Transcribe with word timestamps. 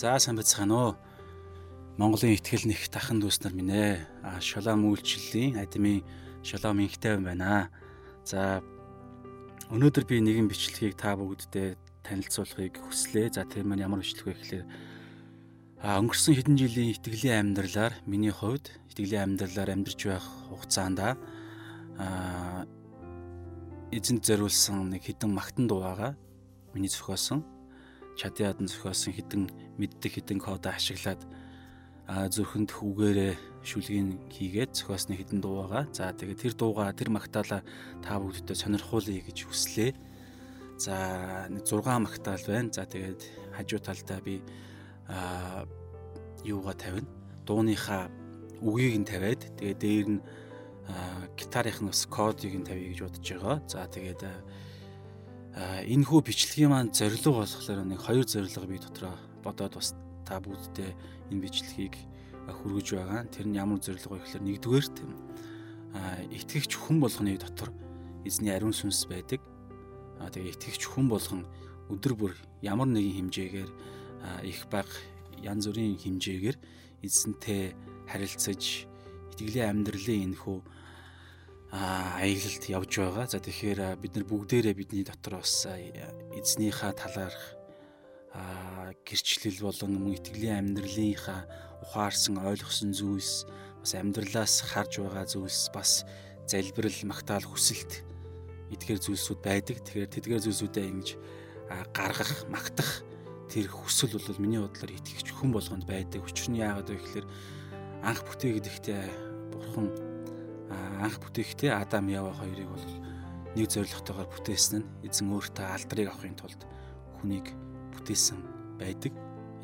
За 0.00 0.16
сайн 0.16 0.40
байцгаана 0.40 0.76
уу. 0.80 0.92
Монголын 2.00 2.32
ихтгэл 2.32 2.64
нэх 2.64 2.88
тахан 2.88 3.20
дүүс 3.20 3.44
нар 3.44 3.52
минь 3.52 3.68
ээ. 3.68 4.00
А 4.24 4.40
шалам 4.40 4.88
үйлчлэлийн 4.88 5.60
адмын 5.60 6.00
шалам 6.40 6.80
инхтэй 6.80 7.20
байна. 7.20 7.68
За 8.24 8.64
өнөөдөр 9.68 10.08
би 10.08 10.24
нэгэн 10.24 10.48
бичлэгийг 10.48 10.96
та 10.96 11.20
бүгддээ 11.20 11.76
танилцуулахыг 12.00 12.80
хүслээ. 12.80 13.36
За 13.36 13.44
тэр 13.44 13.68
маань 13.68 13.84
ямар 13.84 14.00
бичлэг 14.00 14.24
вэ 14.24 14.40
гэхээр 14.40 14.66
а 15.84 16.00
өнгөрсөн 16.00 16.32
хэдэн 16.32 16.56
жилийн 16.56 16.96
итгэлийн 16.96 17.52
амьдралаар 17.52 17.92
миний 18.08 18.32
хувьд 18.32 18.72
итгэлийн 18.88 19.36
амьдралаар 19.36 19.76
амьдарч 19.76 20.00
байх 20.08 20.24
хугацаанд 20.48 20.96
а 20.96 22.64
эзэнт 23.92 24.24
зориулсан 24.24 24.96
нэг 24.96 25.04
хідэн 25.04 25.28
магтан 25.28 25.68
дуугаа 25.68 26.16
миний 26.72 26.88
зохиосон 26.88 27.44
чадын 28.20 28.52
ядан 28.52 28.68
зохиосон 28.68 29.16
хідэн 29.16 29.48
мэддэг 29.80 30.20
хідэн 30.20 30.44
кодоо 30.44 30.76
ашиглаад 30.76 31.24
зүрхэнд 32.04 32.76
үгээрээ 32.76 33.32
шүлгийг 33.64 34.28
хийгээд 34.28 34.76
зохиосны 34.76 35.16
хідэн 35.16 35.40
дуу 35.40 35.64
байгаа. 35.64 35.88
За 35.96 36.12
тэгээд 36.12 36.42
тэр 36.44 36.54
дууга 36.58 36.92
тэр 36.92 37.08
магтаалаа 37.08 37.64
та 38.04 38.20
бүгддээ 38.20 38.60
сонирхуулъя 38.60 39.24
гэж 39.24 39.38
хүслээ. 39.48 39.90
За 40.76 41.48
6 41.48 41.64
магтаал 41.80 42.44
байна. 42.44 42.68
За 42.68 42.84
тэгээд 42.84 43.20
хажуу 43.56 43.80
талдаа 43.80 44.20
би 44.20 44.44
юугаа 46.44 46.76
тавина. 46.76 47.08
Дууныхаа 47.48 48.12
үгийг 48.60 49.00
нь 49.00 49.08
тавиад 49.08 49.48
тэгээд 49.56 49.80
дээр 49.80 50.08
нь 50.18 50.20
гитарын 51.38 51.88
бас 51.88 52.04
кодыг 52.04 52.52
нь 52.52 52.66
тавья 52.66 52.90
гэж 52.90 53.00
бодож 53.00 53.22
байгаа. 53.32 53.56
За 53.70 53.86
тэгээд 53.86 54.20
энэ 55.56 56.06
хүү 56.06 56.20
бичлэгийн 56.22 56.70
маань 56.70 56.94
зорилго 56.94 57.42
болохоор 57.42 57.82
нэг 57.82 57.98
хоёр 57.98 58.22
зорилго 58.22 58.66
би 58.70 58.78
дотроо 58.78 59.18
бодоод 59.42 59.74
бас 59.74 59.94
та 60.22 60.38
бүгдтэй 60.38 60.94
энэ 61.34 61.42
бичлэгийг 61.42 61.94
хүргэж 62.46 62.86
байгаа. 62.94 63.26
Тэр 63.26 63.50
нь 63.50 63.58
ямар 63.58 63.82
зорилго 63.82 64.14
вэ 64.14 64.22
гэхээр 64.22 64.46
нэгдүгээрт 64.46 64.96
итгэгч 66.30 66.72
хүн 66.78 67.02
болгоны 67.02 67.34
дотор 67.34 67.74
эзний 68.22 68.54
ариун 68.54 68.74
сүнс 68.74 69.10
байдаг. 69.10 69.42
Тэгээ 70.22 70.54
итгэгч 70.54 70.82
хүн 70.86 71.10
болгон 71.10 71.42
өдөр 71.90 72.14
бүр 72.14 72.32
ямар 72.62 72.86
нэгэн 72.86 73.26
хэмжээгээр 73.26 73.70
их 74.46 74.60
баг 74.70 74.86
янз 75.42 75.66
бүрийн 75.66 75.98
хэмжээгээр 75.98 76.56
эзэнтэй 77.02 77.74
харилцаж 78.06 78.86
итгэлийн 79.34 79.82
амьдралын 79.82 80.30
энэ 80.30 80.38
хүү 80.38 80.58
аялалд 81.70 82.64
явж 82.66 82.92
байгаа. 82.98 83.26
За 83.30 83.38
тэгэхээр 83.38 83.94
бид 83.96 84.12
нар 84.18 84.26
бүгдээрээ 84.26 84.74
бидний 84.74 85.04
дотор 85.06 85.38
бас 85.38 85.66
эзнийхаа 85.70 86.92
талаарх 86.98 87.38
гэрчлэл 89.06 89.62
болон 89.62 89.90
мөн 89.98 90.18
итгэлийн 90.18 90.74
амьдралынхаа 90.74 91.46
ухаарсан 91.86 92.42
ойлгосон 92.42 92.90
зүйлс 92.94 93.46
бас 93.82 93.92
амьдралаас 93.94 94.54
харж 94.66 94.98
байгаа 94.98 95.26
зүйлс 95.26 95.70
бас 95.70 96.02
залбирал 96.50 97.00
магтаал 97.06 97.46
хүсэлт 97.46 98.02
эдгээр 98.74 99.00
зүйлсүүд 99.02 99.40
байдаг. 99.42 99.78
Тэгэхээр 99.86 100.14
тэдгээр 100.14 100.42
зүйлсүүдээ 100.46 100.86
ингэж 100.90 101.08
гаргах, 101.94 102.50
магтах 102.50 103.06
тэр 103.50 103.70
хүсэл 103.70 104.14
бол 104.14 104.42
миний 104.42 104.62
бодлоор 104.62 104.90
итгэгч 104.94 105.30
хүн 105.34 105.50
болгонд 105.54 105.86
байдаг. 105.86 106.22
Учир 106.22 106.50
нь 106.50 106.62
яагаад 106.62 106.90
вэ 106.90 106.98
гэхээр 106.98 107.26
анх 108.06 108.22
бүтээгээд 108.26 108.70
ихтэй 108.70 109.02
бурхан 109.54 110.09
анх 110.70 111.18
бүтээхдээ 111.18 111.74
Адам 111.74 112.06
Ява 112.08 112.30
хоёрыг 112.34 112.68
бол 112.70 112.86
нэг 113.58 113.66
зорилготойгоор 113.66 114.30
бүтээсэн 114.30 114.78
нь 114.78 114.88
эзэн 115.02 115.34
өөртөө 115.34 115.66
алдрыг 115.66 116.06
авахын 116.14 116.38
тулд 116.38 116.62
хүнийг 117.18 117.50
бүтээсэн 117.98 118.38
байдаг. 118.78 119.12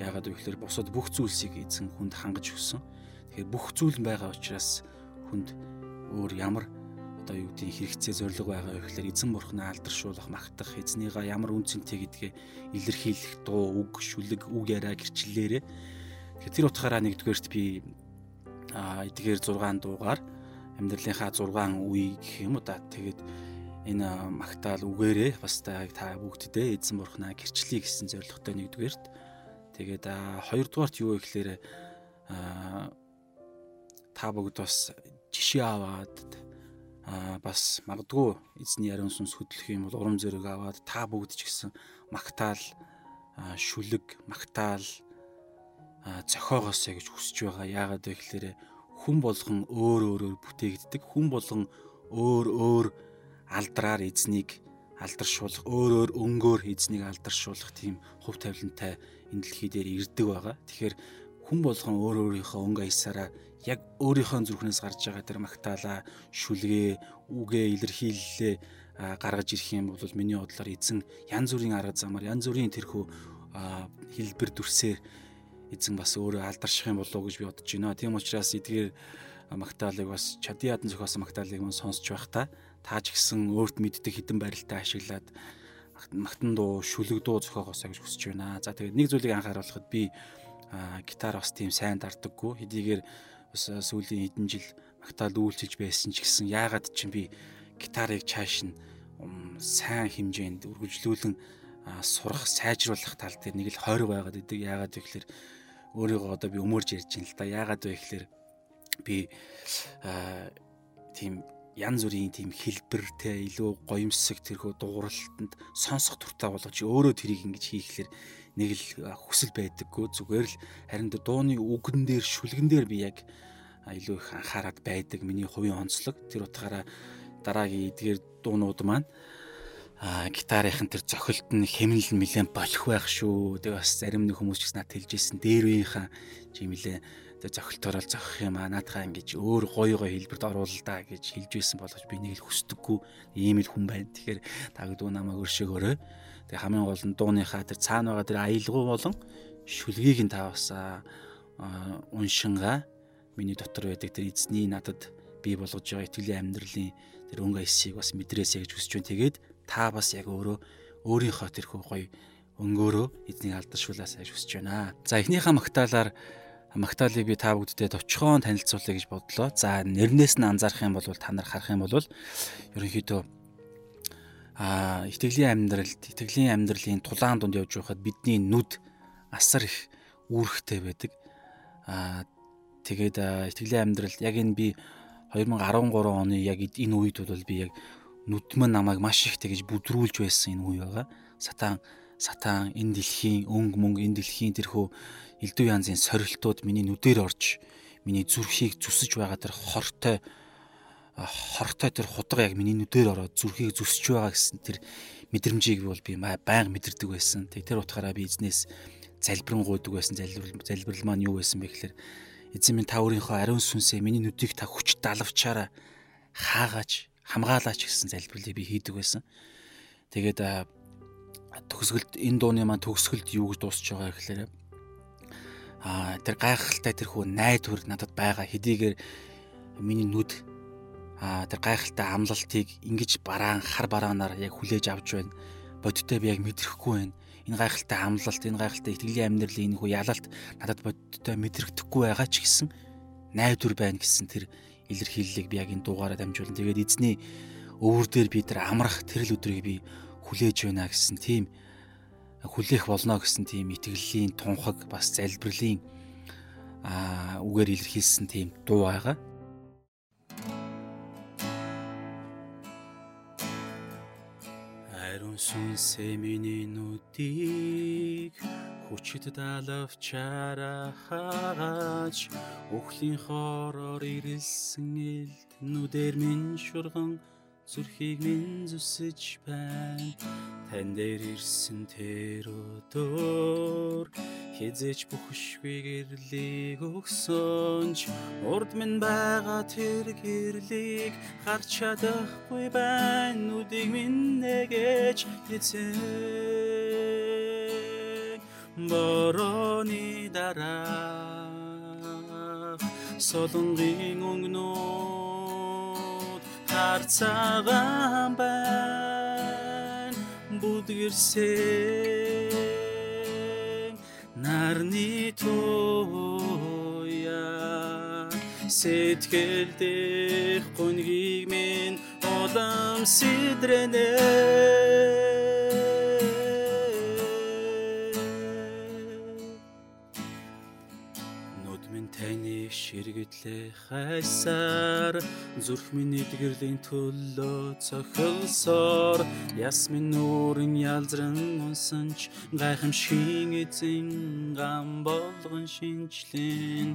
Яагаад 0.03 0.27
вэ 0.27 0.35
гэхээр 0.35 0.59
бусад 0.59 0.91
бүх 0.91 1.09
зүйлсийг 1.15 1.55
эзэн 1.55 1.95
хүнд 1.95 2.15
хангаж 2.19 2.51
өгсөн. 2.51 2.83
Тэгэхээр 3.30 3.48
бүх 3.48 3.70
зүйл 3.79 4.03
байгаа 4.03 4.35
учраас 4.35 4.83
хүнд 5.30 5.55
өөр 6.19 6.33
ямар 6.35 6.67
одоо 7.23 7.39
юу 7.39 7.51
гэдгийг 7.55 7.95
хэрэгцээ 7.95 8.14
зориг 8.27 8.42
байгаа 8.42 8.75
вэ 8.75 8.83
гэхээр 8.91 9.11
эзэн 9.11 9.30
бурхнаа 9.30 9.70
алдаршуулах, 9.70 10.27
магтах, 10.30 10.75
эзнийгаа 10.79 11.27
ямар 11.27 11.55
үнцэнтэй 11.55 11.98
гэдгээ 12.07 12.33
илэрхийлэх 12.75 13.42
дуу, 13.47 13.83
үг, 13.83 13.98
шүлэг, 13.98 14.47
үг 14.47 14.64
яриа 14.70 14.95
гэрчлэлээрээ. 14.95 15.63
Тэгэхээр 15.63 16.55
тэр 16.55 16.69
утгаараа 16.70 17.03
нэгдүгээрт 17.03 17.47
би 17.51 17.83
а 18.75 19.03
эдгээр 19.09 19.41
6 19.42 19.83
дуугаар 19.83 20.20
амьдралынхаа 20.81 21.31
6 21.33 21.53
үе 21.89 22.17
гэх 22.20 22.45
юм 22.45 22.57
уу 22.57 22.64
да. 22.64 22.81
Тэгээд 22.92 23.20
энэ 23.87 24.07
магтаал 24.35 24.83
үгээрээ 24.83 25.39
бас 25.41 25.63
та 25.63 25.87
бүгддээ 26.19 26.75
эзэн 26.75 26.98
бурхнаа 26.98 27.33
гэрчлэе 27.39 27.81
гэсэн 27.81 28.11
зорилготой 28.11 28.55
нэгдүгээрт. 28.59 29.05
Тэгээд 29.79 30.05
хоёрдугаарт 30.51 30.97
юу 31.01 31.17
вэ 31.17 31.23
гэхээр 31.23 31.51
та 34.17 34.27
бүгд 34.35 34.57
бас 34.59 34.91
жишээ 35.31 35.63
аваад 35.63 36.17
бас 37.45 37.79
магадгүй 37.86 38.35
эзний 38.59 38.91
ариун 38.91 39.13
сүнс 39.13 39.39
хөдлөх 39.39 39.70
юм 39.70 39.86
бол 39.86 40.01
урам 40.01 40.19
зориг 40.19 40.42
аваад 40.42 40.83
та 40.83 41.07
бүгд 41.07 41.39
ч 41.39 41.47
гэсэн 41.47 41.70
магтаал 42.11 42.59
шүлэг 43.55 44.19
магтаал 44.27 44.83
зохиогоосэй 46.27 46.98
гэж 46.98 47.07
хүсэж 47.07 47.36
байгаа. 47.47 47.67
Яагаад 47.67 48.03
вэ 48.07 48.15
гэхээр 48.19 48.47
хүн 49.06 49.22
болгон 49.22 49.62
өөр 49.70 50.02
өөрөөр 50.18 50.36
бүтээгддэг. 50.42 50.98
Хүн 51.06 51.30
болгон 51.30 51.70
өөр 52.11 52.46
өөр 52.50 52.86
алдраар 53.55 54.02
эзнийг 54.02 54.58
алдаршуулах, 54.98 55.62
өөр 55.62 55.92
өөр 55.94 56.11
өнгөөр 56.18 56.67
эзнийг 56.67 57.06
алдаршуулах 57.06 57.70
тийм 57.70 58.02
хувь 58.27 58.42
тавилантай 58.42 58.98
энэ 59.30 59.46
дэлхий 59.46 59.70
дээр 59.70 59.89
ирдэг 60.02 60.27
байгаа. 60.27 60.58
Тэгэхээр 60.67 60.94
хүн 61.46 61.61
болгон 61.62 61.94
өөр 62.02 62.17
өөрийнхөө 62.27 62.61
өнгө 62.67 62.83
аясаараа 62.83 63.30
яг 63.62 63.78
өөрийнхөө 64.02 64.42
зүрхнээс 64.42 64.83
гарч 64.83 65.00
байгаа 65.06 65.23
тэр 65.23 65.38
магтаалаа, 65.38 66.02
шүлгээ, 66.34 66.98
үгээ 67.30 67.67
илэрхийллээ 67.78 68.55
гаргаж 69.23 69.55
ирэх 69.55 69.70
юм 69.70 69.94
бол 69.94 70.18
миний 70.18 70.34
бодлоор 70.34 70.67
эзэн 70.74 71.06
янз 71.30 71.55
бүрийн 71.55 71.78
арга 71.78 71.94
замаар 71.94 72.34
янз 72.34 72.50
бүрийн 72.50 72.74
тэрхүү 72.74 73.06
хэлбэр 74.18 74.50
дүрсээр 74.50 74.98
эзэн 75.73 75.97
бас 75.99 76.15
өөрөө 76.17 76.43
алдарших 76.47 76.87
юм 76.87 77.01
болов 77.03 77.17
уу 77.17 77.27
гэж 77.27 77.37
би 77.41 77.49
бодож 77.49 77.67
байна. 77.67 77.95
Тийм 77.99 78.15
учраас 78.15 78.55
эдгээр 78.55 78.91
магтаалыг 79.55 80.09
бас 80.11 80.39
чадын 80.43 80.75
ядан 80.75 80.91
зохиосон 80.91 81.23
магтаалыг 81.23 81.63
мөн 81.63 81.75
сонсч 81.75 82.07
байх 82.11 82.27
та 82.27 82.49
та 82.83 82.99
ч 83.03 83.15
гэсэн 83.15 83.51
өөрт 83.51 83.79
мэддэг 83.83 84.15
хідэн 84.15 84.39
барилтаа 84.39 84.83
ашиглаад 84.83 85.27
магтан 86.13 86.55
дуу, 86.55 86.83
шүлэг 86.83 87.23
дуу 87.23 87.43
зохиогоосаа 87.43 87.91
гэж 87.91 87.99
хүсэж 87.99 88.23
байна. 88.31 88.63
За 88.63 88.75
тэгээд 88.75 88.95
нэг 88.95 89.11
зүйлийг 89.11 89.35
анхааруулхад 89.39 89.87
би 89.91 90.11
гитар 91.07 91.39
бас 91.39 91.51
тийм 91.51 91.71
сайн 91.71 91.98
дардаггүй. 91.98 92.63
Хэдийгээр 92.63 93.03
бас 93.51 93.63
сүүлийн 93.71 94.31
хэдэн 94.31 94.47
жил 94.47 94.67
магтаал 95.03 95.35
үйлчилж 95.35 95.75
байсан 95.79 96.11
ч 96.13 96.23
гэсэн 96.23 96.47
яагаад 96.51 96.91
ч 96.95 97.11
би 97.11 97.31
гитарыг 97.79 98.23
чааш 98.27 98.67
нь 98.67 98.75
сайн 99.59 100.11
хэмжээнд 100.11 100.69
үргэлжлүүлэн 100.69 101.35
сурах, 102.02 102.47
сайжруулах 102.47 103.14
тал 103.17 103.35
дээр 103.39 103.57
нэг 103.57 103.74
л 103.74 103.83
хойр 103.83 104.07
байгаад 104.07 104.36
идэг. 104.36 104.58
Яагаад 104.63 104.95
вэ 104.95 105.02
гэхээр 105.02 105.27
өөрийгөө 105.95 106.30
одоо 106.35 106.48
би 106.51 106.58
өмөрж 106.58 106.98
ярьж 106.98 107.11
байна 107.14 107.29
л 107.30 107.39
да. 107.39 107.45
Яагаад 107.47 107.83
вэ 107.86 107.95
гэхээр 107.95 108.24
би 109.07 109.17
тийм 111.14 111.47
янз 111.77 112.08
бүрийн 112.08 112.33
тийм 112.33 112.51
хэлбэртэй 112.57 113.45
илүү 113.52 113.85
гоёмсог 113.85 114.41
тэрхүү 114.41 114.80
дууралтанд 114.80 115.61
сонсох 115.77 116.17
туртаа 116.17 116.57
болгож 116.57 116.73
өөрөө 116.73 117.13
тэрийг 117.13 117.45
ингэж 117.45 117.64
хийхлээр 117.69 118.11
нэг 118.57 118.70
л 118.73 118.85
хүсэл 119.13 119.53
байдаггүй 119.53 120.08
зүгээр 120.17 120.47
л 120.48 120.57
харин 120.89 121.13
дууны 121.13 121.61
үгэн 121.61 122.08
дээр 122.08 122.24
шүлгэн 122.24 122.68
дээр 122.73 122.89
би 122.89 123.05
яг 123.05 123.20
илүү 123.92 124.17
их 124.17 124.29
анхаарат 124.33 124.80
байдаг 124.80 125.20
миний 125.20 125.45
хувийн 125.45 125.85
онцлог 125.85 126.17
тэр 126.33 126.48
утгаараа 126.48 126.89
дараагийн 127.45 127.92
эдгээр 127.92 128.19
дуунууд 128.41 128.81
маань 128.81 129.06
гитарын 130.02 130.93
тэр 130.93 131.00
зохилт 131.09 131.49
нь 131.56 131.65
хэмнэл 131.65 132.12
нэлээд 132.21 132.53
болох 132.53 132.85
байх 132.85 133.09
шүү. 133.09 133.56
Тэгээ 133.65 133.81
бас 133.81 133.97
зарим 133.97 134.29
нэг 134.29 134.37
хүмүүс 134.37 134.61
ч 134.61 134.62
гэсэн 134.69 134.79
над 134.85 134.93
хэлжсэн 134.93 135.37
дээр 135.41 135.65
үеийнхаа 135.65 136.06
чи 136.53 136.69
нэлээд 136.69 137.00
тэг 137.41 137.50
зохилтоор 137.56 138.05
л 138.05 138.09
зохих 138.12 138.44
юм 138.44 138.61
а 138.61 138.69
наадхаа 138.69 139.09
ингэж 139.09 139.41
өөр 139.41 139.65
гоё 139.73 139.97
гоё 139.97 140.12
хэлбэрт 140.12 140.44
оруулаа 140.53 141.00
гэж 141.00 141.25
хэлж 141.41 141.53
байсан 141.56 141.81
болгож 141.81 142.05
би 142.12 142.17
нэг 142.21 142.37
л 142.37 142.44
хүсдэггүй 142.44 142.99
ийм 143.41 143.56
л 143.65 143.73
хүн 143.73 143.85
байна. 143.88 144.12
Тэгэхээр 144.12 144.41
та 144.76 144.85
дүү 144.85 145.09
намайг 145.09 145.41
өршөөгөөрэй. 145.41 145.97
Тэг 146.53 146.59
хамгийн 146.61 146.85
гол 146.85 147.05
нь 147.09 147.17
дууныхаа 147.17 147.65
тэр 147.65 147.81
цаана 147.81 148.12
байгаа 148.12 148.29
тэр 148.29 148.41
аялгау 148.44 148.85
болон 148.85 149.15
шүлгийг 149.65 150.29
нь 150.29 150.32
та 150.32 150.53
бас 150.53 150.69
уншингаа 152.12 152.85
миний 153.41 153.56
дотор 153.56 153.97
байдаг 153.97 154.12
тэр 154.12 154.29
эзний 154.29 154.69
надад 154.69 155.09
бий 155.41 155.56
болгож 155.56 155.88
байгаа 155.88 156.05
итгэлийн 156.05 156.53
амьдралын 156.53 156.93
тэр 157.32 157.41
өнгө 157.41 157.65
аясыг 157.65 157.97
бас 157.97 158.12
мэдрээсэй 158.12 158.65
гэж 158.65 158.71
хүсэж 158.76 158.93
байна. 159.00 159.09
Тэгээд 159.09 159.37
та 159.67 159.91
бас 159.91 160.15
яг 160.15 160.31
өөрөө 160.31 160.57
өөрийнхөө 161.05 161.51
тэрхүү 161.51 161.81
гоё 161.87 162.07
өнгөөрөө 162.57 163.07
эзнийг 163.31 163.55
алдаршуулаасаа 163.61 164.25
гэж 164.25 164.31
хүсэж 164.33 164.51
байна. 164.63 164.97
За 165.05 165.21
эхнийхээ 165.21 165.53
магтаалаар 165.53 166.11
магтаалыг 166.73 167.27
би 167.29 167.37
та 167.37 167.53
бүгдтэй 167.53 167.93
товчхон 167.93 168.41
танилцуулъя 168.41 168.97
гэж 168.97 169.07
бодлоо. 169.13 169.53
За 169.53 169.85
нэрнээс 169.85 170.41
нь 170.41 170.49
анзаарах 170.49 170.83
юм 170.83 170.97
бол 170.97 171.05
та 171.05 171.33
нар 171.33 171.45
харах 171.45 171.69
юм 171.71 171.85
бол 171.85 171.93
ерөнхийдөө 172.77 173.23
а 174.57 175.05
итгэлийн 175.05 175.69
амьдралд 175.69 176.01
итгэлийн 176.01 176.57
амьдралын 176.57 177.05
тулаан 177.05 177.39
дунд 177.41 177.61
явж 177.61 177.77
байхад 177.77 178.01
бидний 178.01 178.41
нүд 178.41 178.81
асар 179.29 179.69
их 179.69 179.93
үүрэгтэй 180.33 180.81
байдаг. 180.81 181.12
Аа 181.85 182.25
тэгээд 182.89 183.21
итгэлийн 183.53 183.93
амьдрал 183.93 184.17
яг 184.25 184.35
энэ 184.41 184.57
би 184.57 184.69
2013 185.37 185.93
оны 186.09 186.41
яг 186.41 186.57
энэ 186.57 186.97
үед 186.97 187.21
бол 187.21 187.45
би 187.45 187.69
яг 187.69 187.73
нүдмэн 188.26 188.70
намайг 188.70 188.99
маш 188.99 189.26
их 189.26 189.38
тэгж 189.38 189.62
бүдрүүлж 189.67 190.23
байсан 190.23 190.58
энэ 190.58 190.64
үе 190.67 190.78
байгаа. 190.82 191.06
Сатан 191.38 191.78
сатан 192.19 192.73
энэ 192.75 192.99
дэлхийн 192.99 193.46
өнгө 193.46 193.76
мөнгө 193.78 194.02
энэ 194.02 194.17
дэлхийн 194.19 194.56
тэрхүү 194.56 194.87
элдв 195.44 195.64
янзын 195.64 196.00
сорилтууд 196.00 196.64
миний 196.67 196.82
нүдээр 196.82 197.23
орж 197.23 197.61
миний 198.08 198.25
зүрхийг 198.25 198.81
зүсэж 198.81 199.20
байгаа 199.20 199.38
тэр 199.38 199.52
хортой 199.52 200.17
хортой 201.17 201.90
тэр 201.90 202.06
худаг 202.08 202.38
яг 202.50 202.52
миний 202.56 202.76
нүдээр 202.76 203.12
ороод 203.12 203.37
зүрхийг 203.37 203.73
зүсэж 203.76 204.05
байгаа 204.12 204.32
гэсэн 204.32 204.58
тэр 204.64 204.81
мэдрэмжийг 205.32 205.84
бол 205.84 206.00
би 206.00 206.17
байнга 206.17 206.73
мэдэрдэг 206.73 207.08
байсан. 207.08 207.49
Тэг 207.49 207.64
тэр 207.64 207.81
утгаараа 207.81 208.12
би 208.12 208.28
эзнээс 208.28 208.69
залбирanгуудаг 209.20 209.93
байсан. 209.93 210.17
Залбирал 210.17 210.61
залбирал 210.64 211.05
маань 211.05 211.25
юу 211.25 211.40
байсан 211.40 211.61
бэ 211.61 211.73
гэхээр 211.73 211.94
эзэн 212.56 212.76
минь 212.76 212.88
та 212.88 213.00
өөрийнхөө 213.00 213.37
ариун 213.37 213.61
сүнсээ 213.61 214.00
миний 214.05 214.20
нүдийг 214.20 214.52
та 214.56 214.69
хүч 214.69 215.00
далавчаараа 215.00 215.69
хаагаач 216.37 217.08
хамгаалаач 217.26 217.81
гэсэн 217.82 218.11
залбирлыг 218.14 218.55
би 218.55 218.64
хийдэг 218.64 218.94
байсан. 218.94 219.23
Тэгээд 220.14 220.40
төгсгөлд 221.67 222.14
энэ 222.14 222.38
дууны 222.38 222.62
маань 222.62 222.84
төгсгөлд 222.84 223.28
юу 223.34 223.50
гэж 223.50 223.58
дуусч 223.61 223.87
байгаа 223.90 224.14
гэхээр 224.14 224.40
аа 225.82 226.19
тэр 226.23 226.37
гайхалтай 226.38 226.94
тэр 226.94 227.08
хөө 227.11 227.25
найдвар 227.26 227.82
надад 227.87 228.12
байгаа 228.14 228.46
хэдийгээр 228.46 228.94
миний 229.82 230.06
нүд 230.06 230.31
аа 231.20 231.49
тэр 231.50 231.61
гайхалтай 231.64 232.06
амлалтыг 232.06 232.69
ингэж 232.84 233.25
бараан 233.25 233.64
хар 233.64 233.87
бараанаар 233.88 234.37
яг 234.38 234.52
хүлээж 234.55 234.87
авч 234.93 235.08
байна. 235.17 235.32
Бодиттой 235.82 236.19
би 236.20 236.28
яг 236.28 236.40
мэдрэхгүй 236.44 236.93
байна. 236.93 237.14
Энэ 237.46 237.56
гайхалтай 237.56 237.99
амлалт, 238.02 238.43
энэ 238.43 238.61
гайхалтай 238.61 238.93
итгэлийн 238.94 239.28
амьдралын 239.38 239.67
энэ 239.70 239.78
хөө 239.78 239.90
ялалт 239.94 240.26
надад 240.61 240.81
бодиттой 240.82 241.37
мэдрэгдэхгүй 241.38 242.02
байгаа 242.11 242.28
ч 242.28 242.34
гэсэн 242.43 242.69
найдвар 243.32 243.75
байна 243.78 243.99
гэсэн 244.02 244.26
тэр 244.26 244.44
илэрхийллийг 244.88 245.47
би 245.50 245.56
яг 245.61 245.71
энэ 245.71 245.85
дуугаараа 245.85 246.19
дамжуулна. 246.19 246.56
Тэгээд 246.56 246.83
эзний 246.83 247.19
өвөр 247.81 248.06
дээр 248.09 248.29
би 248.33 248.41
тэр 248.43 248.65
амрах 248.65 249.05
тэрл 249.05 249.37
өдрийг 249.37 249.62
би 249.65 249.75
хүлээж 250.27 250.67
байна 250.67 250.88
гэсэн 250.88 251.19
тийм 251.21 251.44
хүлээх 252.47 252.87
болно 252.87 253.19
гэсэн 253.19 253.44
тийм 253.44 253.75
итгэлийн 253.75 254.33
тунхаг 254.38 254.87
бас 254.88 255.11
залбирлын 255.12 255.83
аа 256.87 257.43
үгээр 257.43 257.75
илэрхийлсэн 257.75 258.27
тийм 258.31 258.49
дуу 258.62 258.87
байгаа. 258.87 259.17
Ариун 264.94 265.38
сүнсээ 265.38 266.15
миний 266.17 266.65
нүдийг 266.71 268.35
хүчит 268.87 269.25
далавчаараа 269.35 270.94
хаагач 271.06 272.31
өхлийн 272.71 273.19
хороор 273.19 274.03
ирэлсэн 274.17 274.94
элд 275.19 275.50
нүдэр 275.73 276.15
минь 276.15 276.55
шурган 276.55 277.19
зүрхийг 277.67 278.23
минь 278.23 278.67
зүсэж 278.71 279.43
байна. 279.47 280.15
Тань 280.71 280.94
дээр 280.94 281.23
ирсэн 281.35 281.83
тэр 281.91 282.47
өдөр 282.47 284.06
хизээч 284.55 285.11
бүхшгүй 285.11 285.79
гэрлийг 285.87 286.79
өгсөнч 286.87 288.06
урд 288.47 288.71
минь 288.79 289.03
байгаа 289.03 289.67
тэр 289.67 290.15
гэрлийг 290.15 291.15
харч 291.43 291.67
чадахгүй 291.83 292.71
байна. 292.71 293.35
Нүдийг 293.35 293.91
минь 293.91 294.38
нэгэж 294.43 295.27
эцэг 295.50 296.75
бороны 298.76 300.28
дараа 300.28 302.76
солонгийн 303.19 304.20
өнгнөө 304.20 306.37
харцаагаан 306.69 308.37
байна. 308.37 310.20
Бүдгэрсэн 310.61 311.40
нарны 314.44 315.32
тоя 315.40 317.49
сэтгэл 318.69 319.73
дэх 319.81 320.69
гонгийг 320.76 321.49
минь 321.49 321.96
улам 322.20 323.08
сэдрэнэ 323.08 325.16
ширгэтлээ 333.17 333.73
хайсаар 333.89 335.17
зүрх 335.65 335.89
минь 335.97 336.21
эдгэрлийн 336.21 336.77
төлөө 336.85 337.81
цохилсоор. 337.81 339.25
Яс 339.57 339.89
минь 339.89 340.13
нүрэн 340.13 340.77
ялзран 340.77 341.37
унсанч 341.65 342.29
гайхамшиг 342.53 343.53
эзэн 343.65 344.53
гам 344.53 345.01
болгон 345.03 345.65
шинжлэн. 345.65 346.93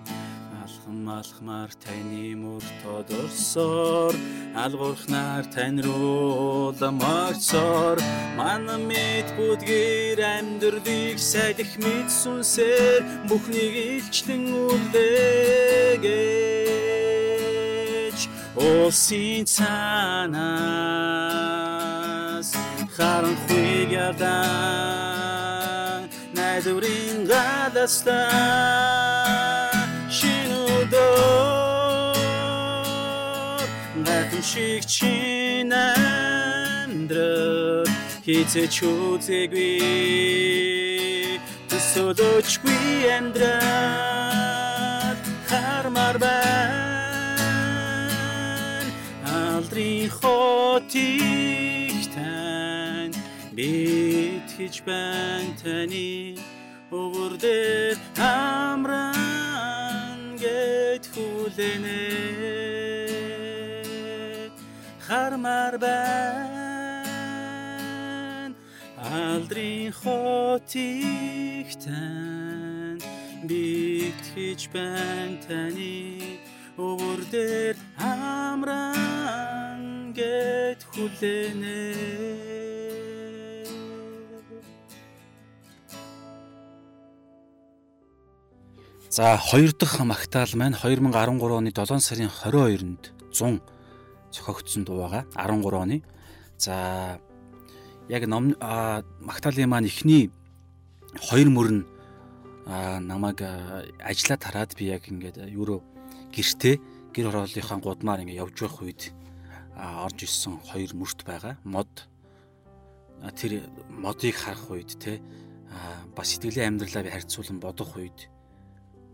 Алхам 0.62 1.10
алхмаар 1.10 1.72
таны 1.82 2.38
мөр 2.38 2.62
тодорсоор 2.84 4.14
алгуурхнаар 4.54 5.46
тань 5.50 5.82
руу 5.82 6.76
ламарцоор 6.80 7.98
манай 8.38 8.78
мэд 8.90 9.28
бүдгэр 9.38 10.20
амьдралыг 10.22 11.18
сайдах 11.18 11.72
мэд 11.82 12.10
сүнсээр 12.12 13.02
бүхнийг 13.30 13.74
илчлэн 13.98 14.44
үлдээгэж 16.92 18.20
Улсын 18.56 19.46
цаанаас 19.56 20.30
харанхуйг 22.96 23.90
ядан 24.10 26.02
найдварын 26.36 27.18
гадастаа 27.32 28.92
шиг 34.52 34.84
чин 34.86 35.72
амьдрал 35.72 37.88
хизээч 38.26 38.76
үзээгүй 38.84 39.80
төсөөлөчгүй 41.70 42.84
амьдрал 43.16 44.51
хармар 46.12 46.20
байна 46.20 48.04
алдрын 49.24 50.10
хотыг 50.20 52.04
тань 52.16 53.16
бит 53.56 54.48
хийж 54.58 54.76
байна 54.86 55.56
таны 55.62 56.36
өвөр 56.92 57.34
дээр 57.44 57.98
амран 58.20 59.16
гэт 60.42 61.04
хүлэнэ. 61.14 62.04
Хармаар 65.08 65.76
байна. 65.78 66.92
Алдрын 69.00 69.92
хотыг 70.02 71.68
тань 71.86 72.71
бигтгэж 73.50 74.70
байна 74.70 75.38
таны 75.42 76.38
өвөр 76.78 77.22
дээр 77.34 77.78
амран 77.98 79.82
гэт 80.14 80.86
хүлэнэ 80.94 81.82
За 89.12 89.36
хоёр 89.36 89.74
дахь 89.74 90.00
магтаал 90.00 90.48
маань 90.56 90.78
2013 90.78 91.12
оны 91.52 91.74
7 91.74 92.00
сарын 92.00 92.30
22-нд 92.32 93.12
100 93.34 93.60
зохиогдсон 94.32 94.86
дуу 94.86 95.04
байгаа 95.04 95.26
13 95.36 95.74
оны. 95.76 96.04
За 96.58 97.20
яг 98.08 98.24
ном 98.28 98.56
Магдалины 99.20 99.68
маань 99.68 99.88
эхний 99.92 100.32
хоёр 101.28 101.50
мөрн 101.50 101.91
намайг 103.02 103.42
ажиллаад 104.00 104.44
хараад 104.44 104.72
би 104.80 104.92
яг 104.92 105.08
ингээд 105.12 105.38
юуруу 105.52 105.84
гэртээ 106.32 106.76
гэр 107.12 107.28
хорооллынхаа 107.28 107.80
гудмаар 107.84 108.24
ингээд 108.24 108.42
явж 108.42 108.58
байх 108.64 108.78
үед 108.80 109.02
орж 109.76 110.18
ирсэн 110.24 110.60
хоёр 110.64 110.92
мөрт 110.96 111.28
байгаа. 111.28 111.60
Мод 111.68 111.92
тэр 113.36 113.68
модыг 113.90 114.36
харах 114.36 114.72
үед 114.72 114.96
те 115.00 115.20
бас 116.16 116.32
сэтгэлийн 116.32 116.80
амьдралаа 116.80 117.04
би 117.04 117.12
харьцуулан 117.12 117.60
бодох 117.60 118.00
үед 118.00 118.32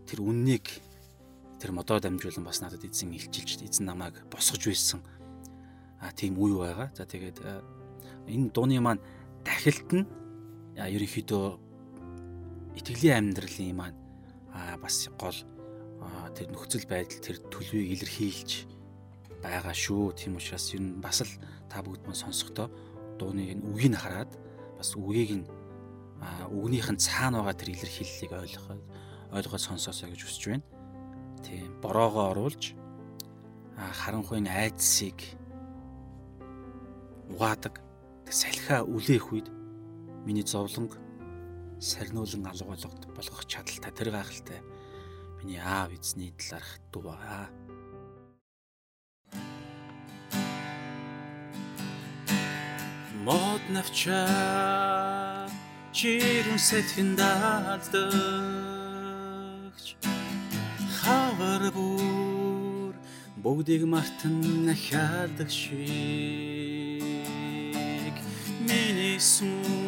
тэр 0.06 0.22
үннийг 0.22 0.66
тэр 1.58 1.74
модоо 1.74 1.98
дамжуулан 1.98 2.46
бас 2.46 2.62
надад 2.62 2.86
эзэн 2.86 3.12
илчилж 3.12 3.66
эзэн 3.66 3.86
намайг 3.86 4.22
босгож 4.30 4.70
байсан 4.70 5.02
а 6.00 6.14
тийм 6.14 6.38
үе 6.38 6.54
байгаа. 6.54 6.94
За 6.94 7.04
тэгээд 7.04 7.42
энэ 8.30 8.50
дууны 8.54 8.78
маань 8.78 9.02
дахилт 9.42 9.90
нь 9.90 10.06
ерөнхийдөө 10.78 11.67
итгэлийн 12.78 13.34
амьдралын 13.34 13.74
маань 13.74 13.98
аа 14.54 14.78
бас 14.78 15.10
гол 15.18 15.38
тэр 16.34 16.46
нөхцөл 16.54 16.86
байдал 16.86 17.18
тэр 17.18 17.36
төлөвийг 17.50 17.98
илэрхийлж 17.98 18.50
байгаа 19.42 19.74
шүү. 19.74 20.14
Тийм 20.14 20.38
учраас 20.38 20.70
ер 20.74 20.82
нь 20.82 21.02
бас 21.02 21.22
л 21.26 21.32
та 21.66 21.82
бүгд 21.82 22.06
мөн 22.06 22.14
сонсохдоо 22.14 22.70
дууны 23.18 23.50
энэ 23.54 23.66
үгийг 23.66 23.98
хараад 23.98 24.30
бас 24.78 24.94
үгийг 24.94 25.42
нь 25.42 25.46
үгнийх 26.50 26.90
нь 26.90 27.02
цаана 27.02 27.42
байгаа 27.42 27.58
тэр 27.58 27.74
илэрхийллийг 27.74 28.32
ойлгоход 28.32 28.80
ойлгоод 29.34 29.62
сонсоосоо 29.62 30.08
гэж 30.10 30.20
хүсэж 30.22 30.44
байна. 30.46 30.66
Тийм 31.42 31.74
бороогоо 31.82 32.30
оруулж 32.34 32.74
харанхуйн 33.78 34.46
айдсыг 34.46 35.18
угаадаг 37.30 37.82
салхиа 38.30 38.82
үлээх 38.82 39.26
үед 39.32 39.48
миний 40.26 40.42
зовлонг 40.42 40.98
сарниулан 41.80 42.46
алга 42.50 42.76
болгох 43.14 43.46
чадaltaй 43.46 43.92
тэр 43.94 44.10
гайхалтай. 44.10 44.60
Миний 45.38 45.60
аав 45.62 45.92
эзний 45.94 46.32
талаарх 46.34 46.78
дуу 46.92 47.02
байгаа. 47.06 47.46
Мод 53.22 53.62
навчаа 53.70 55.46
чирүүн 55.94 56.58
сэтхэн 56.58 57.14
даалдагч. 57.14 57.94
Хавар 60.98 61.70
бүр 61.70 62.94
бүгдийг 63.38 63.86
мартан 63.86 64.68
ахиалдаг 64.74 65.50
шиг. 65.50 65.78
Миний 68.66 69.18
сүнс 69.22 69.87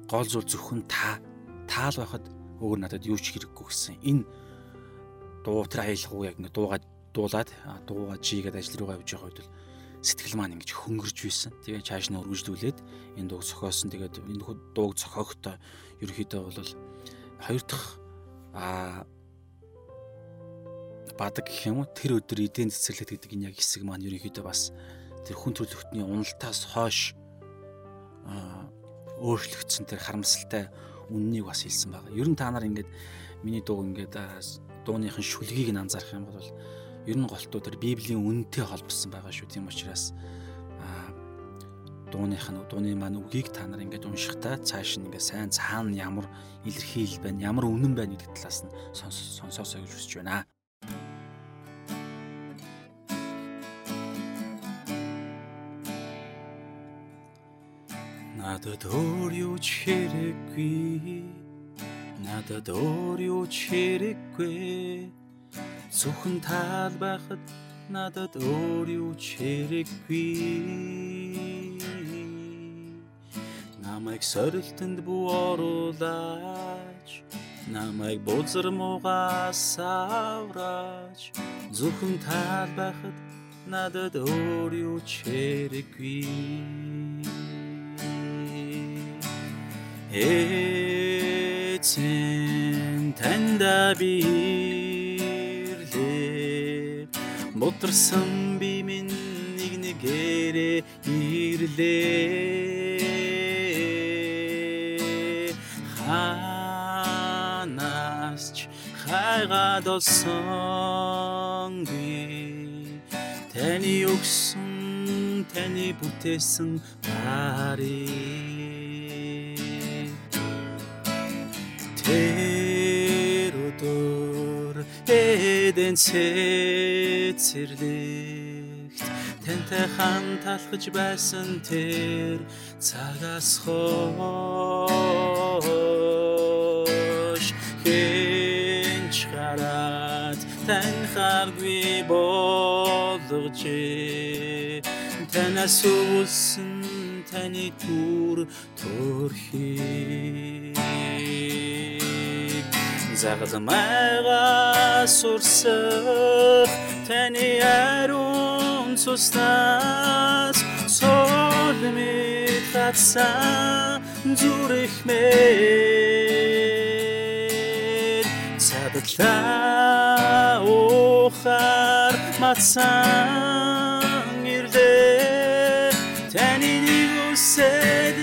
Гол 0.08 0.27
зүйл 0.30 0.48
зөвхөн 0.48 0.86
та 0.88 1.20
таал 1.68 1.98
байхад 1.98 2.25
өөр 2.62 2.80
надад 2.80 3.03
юу 3.03 3.18
ч 3.18 3.34
хэрэггүй 3.34 3.65
гэсэн. 3.68 3.98
Энэ 4.01 4.24
дуу 5.44 5.65
тэр 5.68 5.89
аялгау 5.89 6.24
яг 6.24 6.39
ингээ 6.39 6.56
дуугаад 6.56 6.84
дуулаад 7.13 7.50
дуугаа 7.88 8.18
жигээд 8.18 8.58
ажил 8.58 8.80
руугаа 8.80 8.98
явж 8.98 9.10
байгаа 9.12 9.27
үед 9.30 9.39
л 9.44 9.50
сэтгэл 10.03 10.38
маань 10.38 10.60
ингэж 10.60 10.72
хөнгөрж 10.75 11.17
байсан. 11.24 11.51
Тэгээ 11.63 11.88
чааш 11.88 12.12
нь 12.12 12.19
өргөжлүүлээд 12.19 12.77
энэ 13.17 13.29
дууг 13.31 13.43
зохиосон. 13.48 13.89
Тэгээд 13.89 14.19
энэ 14.19 14.43
дууг 14.75 14.93
зохиохдоо 15.00 15.55
ерөөхдөө 16.03 16.41
бол 16.43 16.72
хоёр 17.39 17.63
дахь 17.63 17.88
а 18.53 19.07
бадаг 21.17 21.48
гэх 21.48 21.72
юм 21.72 21.81
уу 21.81 21.88
тэр 21.88 22.19
өдөр 22.19 22.43
эдийн 22.43 22.69
цэцэрлэг 22.74 23.15
гэдэг 23.15 23.31
энэ 23.33 23.48
яг 23.50 23.55
хэсэг 23.57 23.86
маань 23.86 24.03
ерөнхийдөө 24.03 24.43
бас 24.43 24.74
тэр 25.24 25.38
хүн 25.38 25.53
төрөлхтний 25.55 26.03
уналтаас 26.03 26.74
хойш 26.74 27.15
өөрчлөгдсөн 29.24 29.86
тэр 29.88 30.00
харамсалтай 30.01 30.67
үннийг 31.13 31.48
бас 31.48 31.63
хэлсэн 31.63 31.91
байгаа. 31.93 32.17
Ер 32.17 32.27
нь 32.27 32.36
та 32.36 32.50
нар 32.51 32.65
ингээд 32.65 32.89
миний 33.45 33.62
дуу 33.62 33.83
ингээд 33.83 34.15
дууныхын 34.83 35.24
шүлгийг 35.24 35.72
нь 35.72 35.79
анзаарах 35.79 36.12
юм 36.17 36.27
бол 36.27 36.50
ер 37.07 37.17
нь 37.17 37.27
голтуу 37.27 37.60
тэр 37.60 37.75
Библийн 37.77 38.24
үнэтэй 38.24 38.63
холбосон 38.63 39.12
байгаа 39.12 39.31
шүү. 39.31 39.48
Тийм 39.51 39.67
учраас 39.67 40.15
дууных 42.13 42.45
нь 42.53 42.62
дууны 42.69 42.93
маань 42.93 43.17
үгийг 43.17 43.50
та 43.50 43.65
нар 43.65 43.81
ингээд 43.81 44.05
уншихтаа 44.05 44.62
цааш 44.62 45.01
нь 45.01 45.10
ингээд 45.10 45.25
сайн 45.25 45.50
цаана 45.50 45.98
ямар 45.98 46.29
илэрхийлэл 46.62 47.25
байна, 47.25 47.41
ямар 47.50 47.65
үнэн 47.65 47.98
байна 47.98 48.13
гэдэг 48.13 48.38
талаас 48.38 48.62
нь 48.62 48.72
сонсоосоо 48.93 49.81
гэж 49.81 49.91
хүсэж 49.98 50.13
байна. 50.22 50.45
Надад 58.38 58.86
өөр 58.86 59.31
юу 59.33 59.57
ч 59.57 59.89
хэрэггүй. 59.89 61.25
Надад 62.22 62.69
өөр 62.69 63.19
юу 63.25 63.43
ч 63.50 63.74
хэрэггүй. 63.74 65.23
Зөвхөн 65.93 66.41
таал 66.41 66.95
байхад 66.97 67.38
надад 67.85 68.33
өөр 68.33 68.88
юу 68.97 69.13
ч 69.13 69.38
хэрэггүй. 69.38 70.25
Намайг 73.85 74.25
сорилтонд 74.25 75.05
бүү 75.05 75.23
оруулаач. 75.53 77.21
Намайг 77.69 78.25
бузар 78.25 78.73
муугаас 78.73 79.77
авраач. 79.77 81.29
Зөвхөн 81.69 82.17
таал 82.25 82.73
байхад 82.73 83.13
надад 83.69 84.17
өөр 84.17 84.73
юу 84.73 84.97
ч 85.05 85.21
хэрэггүй. 85.29 86.25
Эцэн 91.69 91.93
танда 93.13 93.93
бирлээ 93.93 94.92
Мударсан 97.63 98.60
би 98.60 98.84
минь 98.84 99.08
нэг 99.55 99.74
нэгээрээ 99.84 100.84
ирлээ. 101.08 102.03
Ханаас 105.96 107.63
ч 108.51 108.67
хайгаад 109.08 109.88
олсон 109.96 111.72
би. 111.88 113.00
Таны 113.55 113.96
өгсөн 114.12 115.48
таны 115.48 115.96
бүтээсэн 116.03 116.84
барыг 117.08 118.12
Тэр 122.03 123.55
өдөр 123.55 124.23
эдэн 125.07 125.95
цэцэрлэгт 125.95 127.33
Тэнтэй 129.43 129.85
хамталхаж 129.97 130.83
байсан 130.95 131.59
тэр 131.67 132.39
цагаас 132.79 133.49
хойш 133.63 133.77
хинч 137.83 139.17
гараад 139.35 140.39
танхааргүй 140.67 142.07
болгожээ 142.07 143.53
танаас 145.33 145.83
өвсөн 145.83 146.73
таны 147.29 147.67
түр 147.83 148.47
төрхий 148.79 150.73
загалмайга 153.15 155.05
сурсах 155.08 156.70
таны 157.08 157.62
ариун 157.62 158.98
цуснаас 158.98 160.58
солмит 160.88 162.63
хатсан 162.74 164.01
зүрхмээр 164.39 165.46
цадатлаа 168.57 170.61
ухаар 170.66 172.16
матсан 172.42 174.42
ирлээ 174.42 175.94
таны 176.33 176.74
нэг 176.85 177.11
үсэд 177.33 178.23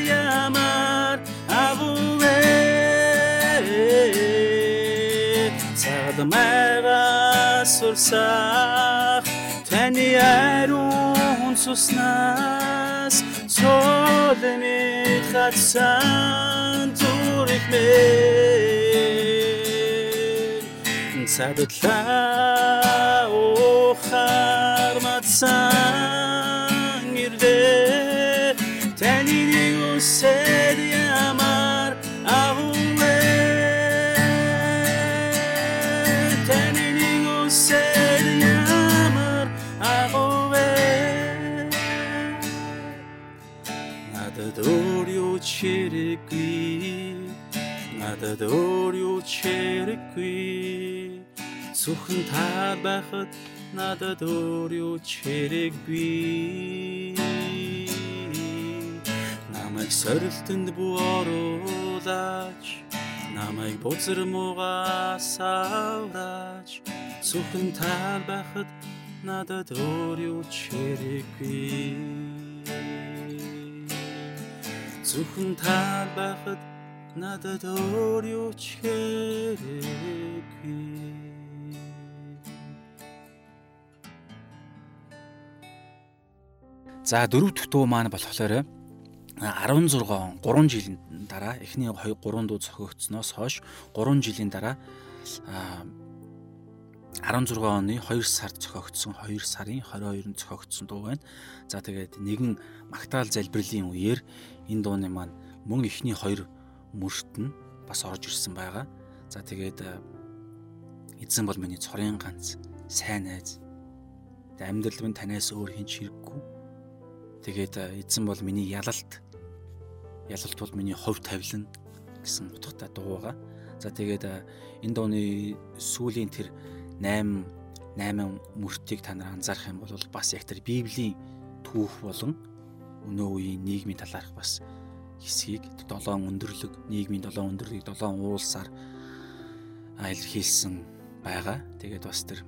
ариун 11.71 11.77
цуснаас 11.77 13.23
цолмит 13.49 15.25
хатсан 15.33 16.95
зүрхмээ 16.95 18.51
цадатлаа 21.27 23.29
ухаар 23.31 24.97
матсан 25.05 27.15
ирлээ 27.15 28.55
таны 28.99 29.39
нэг 29.53 29.77
үсэд 29.97 30.79
ямар 30.79 30.90
хэрэггүй 46.11 47.31
надад 48.03 48.43
өөр 48.43 48.95
юу 48.99 49.19
ч 49.23 49.47
хэрэггүй 49.47 51.23
зөвхөн 51.71 52.23
та 52.27 52.75
байхад 52.83 53.31
надад 53.79 54.19
өөр 54.19 54.71
юу 54.75 54.97
ч 54.99 55.23
хэрэггүй 55.23 57.15
намайг 59.55 59.91
сорилтонд 59.95 60.75
бүү 60.75 60.99
оруулаач 60.99 62.67
намайг 63.39 63.79
бузар 63.79 64.27
муугаас 64.27 65.39
авраач. 65.39 66.83
Зөвхөн 67.23 67.71
та 67.79 68.19
байхад 68.27 68.67
надад 69.23 69.71
өөр 69.71 70.19
юу 70.19 70.43
ч 70.51 70.75
хэрэггүй 70.75 72.40
Зөвхөн 75.11 75.59
та 75.59 76.07
байхад 76.15 76.63
надад 77.19 77.67
өөр 77.67 78.23
юу 78.31 78.55
ч 78.55 78.79
хэрэггүй. 78.79 79.91
За 87.03 87.27
дөрөв 87.27 87.51
дэх 87.59 87.67
дуу 87.75 87.91
маань 87.91 88.07
болохоор 88.07 88.63
16 88.63 89.99
он 90.15 90.39
3 90.39 90.71
жилийн 90.71 91.03
дараа 91.27 91.59
эхний 91.59 91.91
2 91.91 92.15
3 92.15 92.47
дуу 92.47 92.63
зохиогдсноос 92.63 93.35
хойш 93.35 93.67
3 93.99 94.23
жилийн 94.23 94.47
дараа 94.55 94.79
16 97.19 97.59
оны 97.59 97.99
2 97.99 98.23
сард 98.23 98.63
зохиогдсон 98.63 99.19
2 99.27 99.43
сарын 99.43 99.83
22-нд 99.83 100.39
зохиогдсон 100.39 100.87
дуу 100.87 101.03
байна. 101.03 101.21
За 101.69 101.83
тэгээд 101.83 102.23
нэгэн 102.23 102.57
магтаал 102.89 103.27
залбирлын 103.27 103.91
үеэр 103.91 104.23
энэ 104.69 104.83
дууны 104.83 105.09
маань 105.09 105.33
мөн 105.65 105.85
ихний 105.87 106.15
хоёр 106.15 106.45
мөрөлт 106.93 107.33
нь 107.39 107.55
бас 107.89 108.05
орж 108.05 108.27
ирсэн 108.27 108.55
байгаа. 108.55 108.85
За 109.31 109.41
тэгээд 109.41 109.81
эзэн 111.23 111.47
бол 111.47 111.59
миний 111.59 111.79
цорын 111.79 112.19
ганц 112.19 112.57
сайн 112.89 113.25
найз. 113.25 113.61
Тэгээд 114.59 114.71
амьдрал 114.71 115.01
минь 115.07 115.15
танаас 115.15 115.53
өөр 115.53 115.71
хинч 115.77 116.03
хэрэггүй. 116.03 116.41
Тэгээд 117.47 117.75
эзэн 118.03 118.27
бол 118.27 118.41
миний 118.43 118.67
ялалт. 118.67 119.23
Ялалт 120.29 120.59
бол 120.59 120.75
миний 120.75 120.95
хов 120.95 121.21
тавилан 121.21 121.69
гэсэн 122.23 122.51
утгатай 122.53 122.89
дуу 122.91 123.19
байгаа. 123.19 123.35
За 123.79 123.91
тэгээд 123.91 124.25
энэ 124.85 124.95
дууны 124.95 125.21
сүүлийн 125.79 126.29
тэр 126.29 126.53
8 127.01 127.45
8 127.97 128.57
мөртийг 128.57 129.03
та 129.03 129.15
нар 129.15 129.33
анзаарах 129.35 129.69
юм 129.69 129.81
бол 129.81 129.93
бас 130.13 130.33
яг 130.33 130.45
тэр 130.45 130.61
Библийн 130.61 131.17
түүх 131.65 132.01
болон 132.03 132.37
өнөө 133.09 133.29
үеийн 133.37 133.65
нийгмийн 133.65 134.01
талаарх 134.01 134.33
бас 134.37 134.61
хэсгийг 135.21 135.65
7 135.89 136.29
өндөрлөг 136.29 136.73
нийгмийн 136.89 137.25
7 137.25 137.41
өндөрлөгийг 137.41 137.85
7 137.85 138.21
уулсаар 138.21 138.69
илэрхийлсэн 140.01 140.75
байгаа. 141.25 141.61
Тэгээд 141.81 142.05
бас 142.09 142.25
тэр 142.25 142.41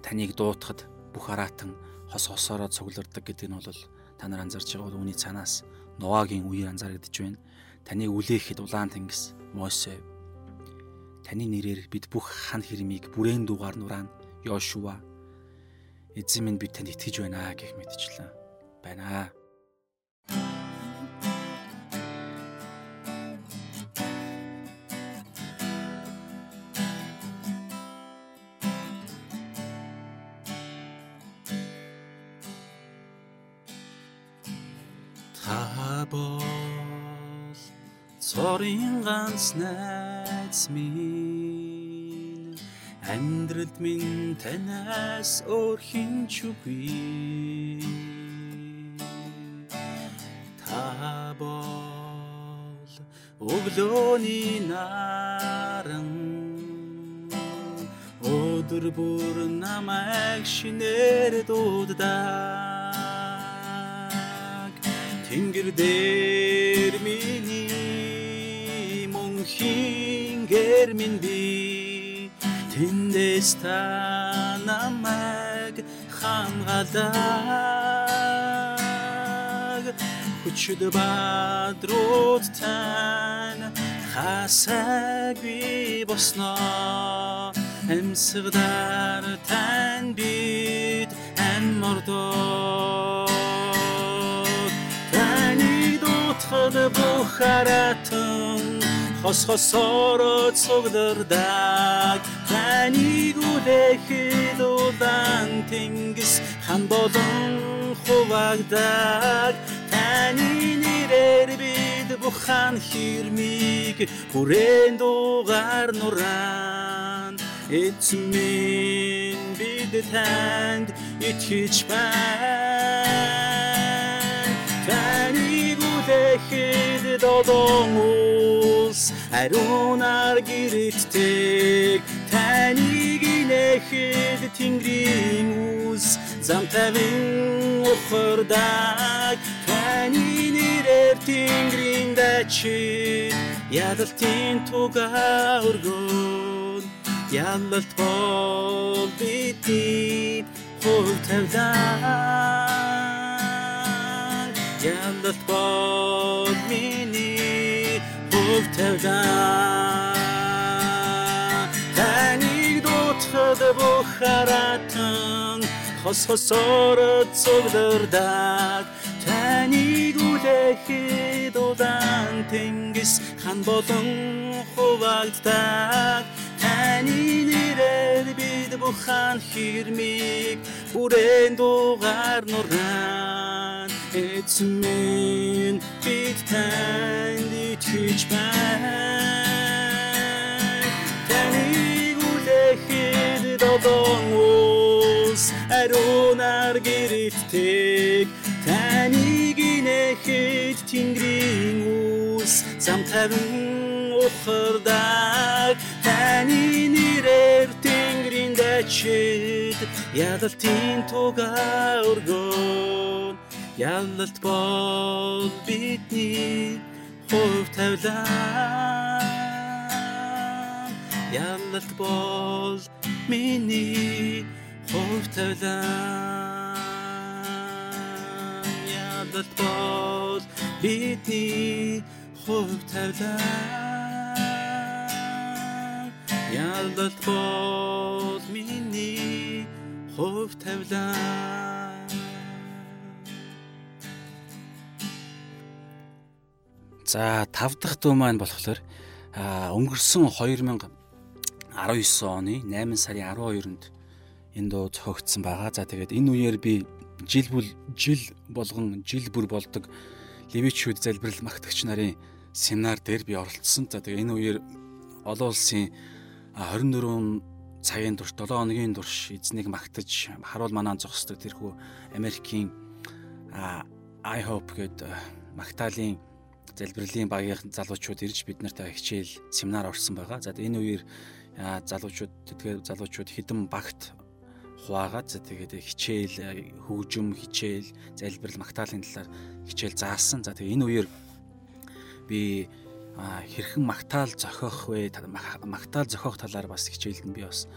таныг 0.00 0.32
дуутахад 0.36 0.88
бүх 1.12 1.28
аратан 1.28 1.76
хос 2.08 2.32
хосоороо 2.32 2.68
цугларддаг 2.68 3.24
гэдэг 3.24 3.48
нь 3.48 3.56
бол 3.56 3.80
та 4.16 4.28
нар 4.28 4.40
анзарч 4.44 4.72
байгаа 4.72 4.88
бол 4.88 5.00
үүний 5.04 5.16
цаанаас 5.16 5.64
Ноагийн 6.00 6.48
үеэр 6.48 6.72
анзаарэгдэж 6.72 7.14
байна. 7.20 7.38
Таныг 7.84 8.08
үлээхэд 8.08 8.64
улаан 8.64 8.88
тэнгис 8.88 9.36
Мосе 9.52 10.00
таны 11.24 11.44
нэрээр 11.48 11.88
бид 11.92 12.08
бүх 12.08 12.28
хан 12.28 12.64
хэрмийг 12.64 13.12
бүрээн 13.12 13.44
дугаар 13.44 13.76
нураан 13.76 14.08
Йошуа 14.44 14.96
эзэн 16.16 16.44
минь 16.44 16.60
бид 16.60 16.72
танд 16.72 16.92
итгэж 16.92 17.24
байна 17.24 17.52
гэх 17.54 17.76
мэтчлэн 17.76 18.28
байна. 18.84 19.32
Найз 39.56 40.68
минь 40.70 42.56
амьдралд 43.12 43.76
минь 43.80 44.36
танаас 44.42 45.42
өөр 45.46 45.78
хинч 45.88 46.44
үгүй. 46.48 47.82
Та 50.62 51.34
бол 51.40 52.92
өглөөний 53.42 54.62
наран 54.70 56.10
өдөр 58.22 58.84
бүр 58.96 59.36
намайг 59.50 60.46
шинээр 60.46 61.42
дууддаг. 61.48 62.02
Тэнгэр 65.26 65.68
дээр 65.74 66.51
миний 69.42 70.42
мөнхийн 70.42 70.46
гэр 70.46 70.94
минь 70.94 71.18
би. 71.18 72.30
Тэндээс 72.72 73.56
та 73.62 74.56
намайг 74.64 75.84
хамгаалдаг 76.08 77.02
хүчд 80.44 80.80
бадрууд 80.94 82.44
тань 82.58 83.72
хасаг 84.14 85.36
би 85.42 86.04
босноо 86.08 87.52
эмсгдаар 87.88 89.24
тань 89.48 90.14
бид 90.14 91.10
ан 91.36 91.64
мордоо 91.80 93.26
таны 95.12 95.98
дутхад 96.00 96.74
бухаратан 96.96 98.01
хос 99.22 99.40
хосоор 99.46 100.20
цуглардаг 100.62 102.20
таныг 102.50 103.36
үлэхэд 103.52 104.60
улаан 104.60 105.50
тэнгис 105.70 106.42
хан 106.66 106.82
болон 106.90 107.94
хуваагдаг 108.02 109.54
таны 109.92 110.50
нэрээр 110.82 111.50
бид 111.62 112.10
бухан 112.22 112.74
хэрмийг 112.88 113.98
хүрээнд 114.32 114.98
дугаар 114.98 115.88
нуран 116.00 117.34
эцмин 117.70 119.38
бид 119.58 119.92
танд 120.10 120.88
итгэж 121.28 121.76
байна 121.90 123.51
таныг 124.88 125.80
үлэхэд 125.92 127.04
додон 127.22 127.92
ус 127.98 129.00
ариунаар 129.40 130.38
гэрэтдэг 130.48 132.00
таныг 132.32 133.22
инэхэд 133.38 134.40
тэнгэрийн 134.58 135.48
ус 135.90 136.06
зам 136.46 136.64
тавин 136.72 137.86
ухардаг. 137.92 139.38
Таны 139.66 140.28
нэрээр 140.56 141.16
тэнгэрийн 141.26 142.10
дачид 142.18 143.34
ядалтын 143.70 144.56
туга 144.68 145.08
өргөн 145.68 146.84
ялалт 147.32 147.92
бол 147.96 149.08
бидний 149.18 150.44
хувь 150.82 151.16
тавилан 151.26 153.11
ялалт 154.82 155.38
бол 155.46 156.50
миний 156.68 158.02
хувь 158.32 158.68
тавилан 158.76 160.16
таныг 161.96 162.82
дутхад 162.82 163.60
бухаратан 163.78 165.60
хос 166.02 166.26
хосоор 166.26 166.98
цуглардаг. 167.30 168.84
Таныг 169.24 170.16
үлэхэд 170.28 171.54
удаан 171.56 172.34
тэнгис 172.50 173.12
хан 173.42 173.62
болон 173.62 174.08
хуваагддаг. 174.74 176.24
Таны 176.60 177.46
нэрээр 177.48 178.26
бид 178.34 178.72
бухан 178.82 179.38
хэрмийг 179.38 180.58
бүрэн 180.92 181.54
дугаар 181.54 182.42
нуран 184.12 184.38
эцмэн 184.38 185.80
бид 186.04 186.36
танд 186.48 187.52
итгэж 187.52 188.26
байна. 188.30 188.98
Таныг 191.28 192.18
үлэхэд 192.32 193.60
додон 193.60 194.32
ус 194.32 195.52
ариунаар 195.70 196.78
гэрэтдэг 196.80 198.28
таныг 198.66 199.58
инэхэд 199.58 200.78
тэнгэрийн 200.90 201.80
ус 202.36 202.64
зам 202.78 203.00
тавин 203.10 204.12
ухардаг 204.12 205.76
таны 206.04 206.88
нэрээр 206.94 207.68
тэнгэрийн 207.84 208.52
дачид 208.54 209.78
ялалтын 210.14 211.00
туга 211.10 211.50
өргөн 212.10 213.21
ялалт 213.78 214.38
бол 214.42 215.50
бидний 215.66 216.78
хувь 217.30 217.70
тавилан 217.74 219.22
ялалт 221.32 221.96
бол 221.96 222.78
миний 223.28 224.44
хувь 224.90 225.28
тавилан 225.34 226.76
ялалт 229.16 229.52
бол 229.56 230.42
бидний 230.82 232.04
хувь 232.44 232.84
тавилан 232.92 233.40
ялалт 236.52 237.18
бол 237.24 238.42
миний 238.52 239.66
хувь 240.14 240.54
тавилан 240.62 241.81
За 247.12 247.46
тав 247.52 247.76
дахь 247.76 248.00
дуу 248.00 248.14
маань 248.16 248.40
болохоор 248.40 248.80
өнгөрсөн 249.36 250.32
2019 250.32 250.88
оны 252.24 252.64
8 252.64 252.96
сарын 252.96 253.36
12-нд 253.36 253.92
энэ 254.56 254.68
дуу 254.72 254.88
зохиогдсон 254.88 255.44
байгаа. 255.44 255.76
За 255.76 255.84
тэгээд 255.84 256.16
энэ 256.16 256.32
үеэр 256.32 256.56
би 256.56 256.88
жил 257.28 257.52
бүл 257.52 257.68
жил 257.92 258.22
болгон 258.48 259.04
жил 259.04 259.28
бүр 259.28 259.44
болдог 259.44 259.92
левичүүд 260.56 261.04
залбирал 261.04 261.44
магтагч 261.44 261.84
нарын 261.84 262.16
семинар 262.56 262.96
дээр 263.04 263.28
би 263.28 263.36
оролцсон. 263.36 263.92
За 263.92 264.00
тэгээ 264.00 264.24
энэ 264.24 264.32
үеэр 264.32 264.58
олон 265.28 265.52
улсын 265.52 265.92
24 266.56 267.44
цагийн 267.84 268.16
турш 268.16 268.32
7 268.40 268.56
хоногийн 268.56 268.96
турш 268.96 269.28
эзнийг 269.36 269.68
магтаж 269.68 270.32
харуул 270.48 270.72
манаан 270.72 270.96
зогсдог 270.96 271.36
тэрхүү 271.36 271.76
Америкийн 272.16 272.72
I 274.24 274.40
hope 274.40 274.72
гэдэг 274.80 275.12
магтаалын 275.60 276.31
залбирлын 276.76 277.28
багийн 277.28 277.72
залуучууд 277.72 278.22
ирж 278.24 278.44
бид 278.48 278.62
нартай 278.62 278.92
хичээл 278.92 279.32
семинар 279.52 279.92
орсон 279.92 280.16
байгаа. 280.16 280.40
За 280.40 280.56
энэ 280.56 280.78
үеэр 280.80 281.02
залуучууд 281.84 282.32
тэдгээр 282.48 282.78
залуучууд 282.80 283.28
хідэн 283.28 283.68
багт 283.68 284.16
хуваагаад 284.88 285.28
за 285.30 285.38
тэгээд 285.38 285.78
хичээл 285.78 286.36
хөгжим 286.88 287.36
хичээл 287.36 287.88
залбирал 288.16 288.62
магтаалын 288.64 289.04
талаар 289.04 289.28
хичээл 289.68 290.00
заасан. 290.00 290.40
За 290.42 290.56
тэгээд 290.56 290.74
энэ 290.80 290.86
үеэр 290.88 291.08
би 292.26 292.66
хэрхэн 293.20 293.84
магтаал 293.84 294.32
зохиох 294.32 294.88
вэ? 294.88 295.12
Магтаал 295.68 296.08
зохиох 296.08 296.40
талаар 296.40 296.66
бас 296.66 296.88
хичээлд 296.88 297.28
нь 297.28 297.36
би 297.36 297.44
бас 297.44 297.68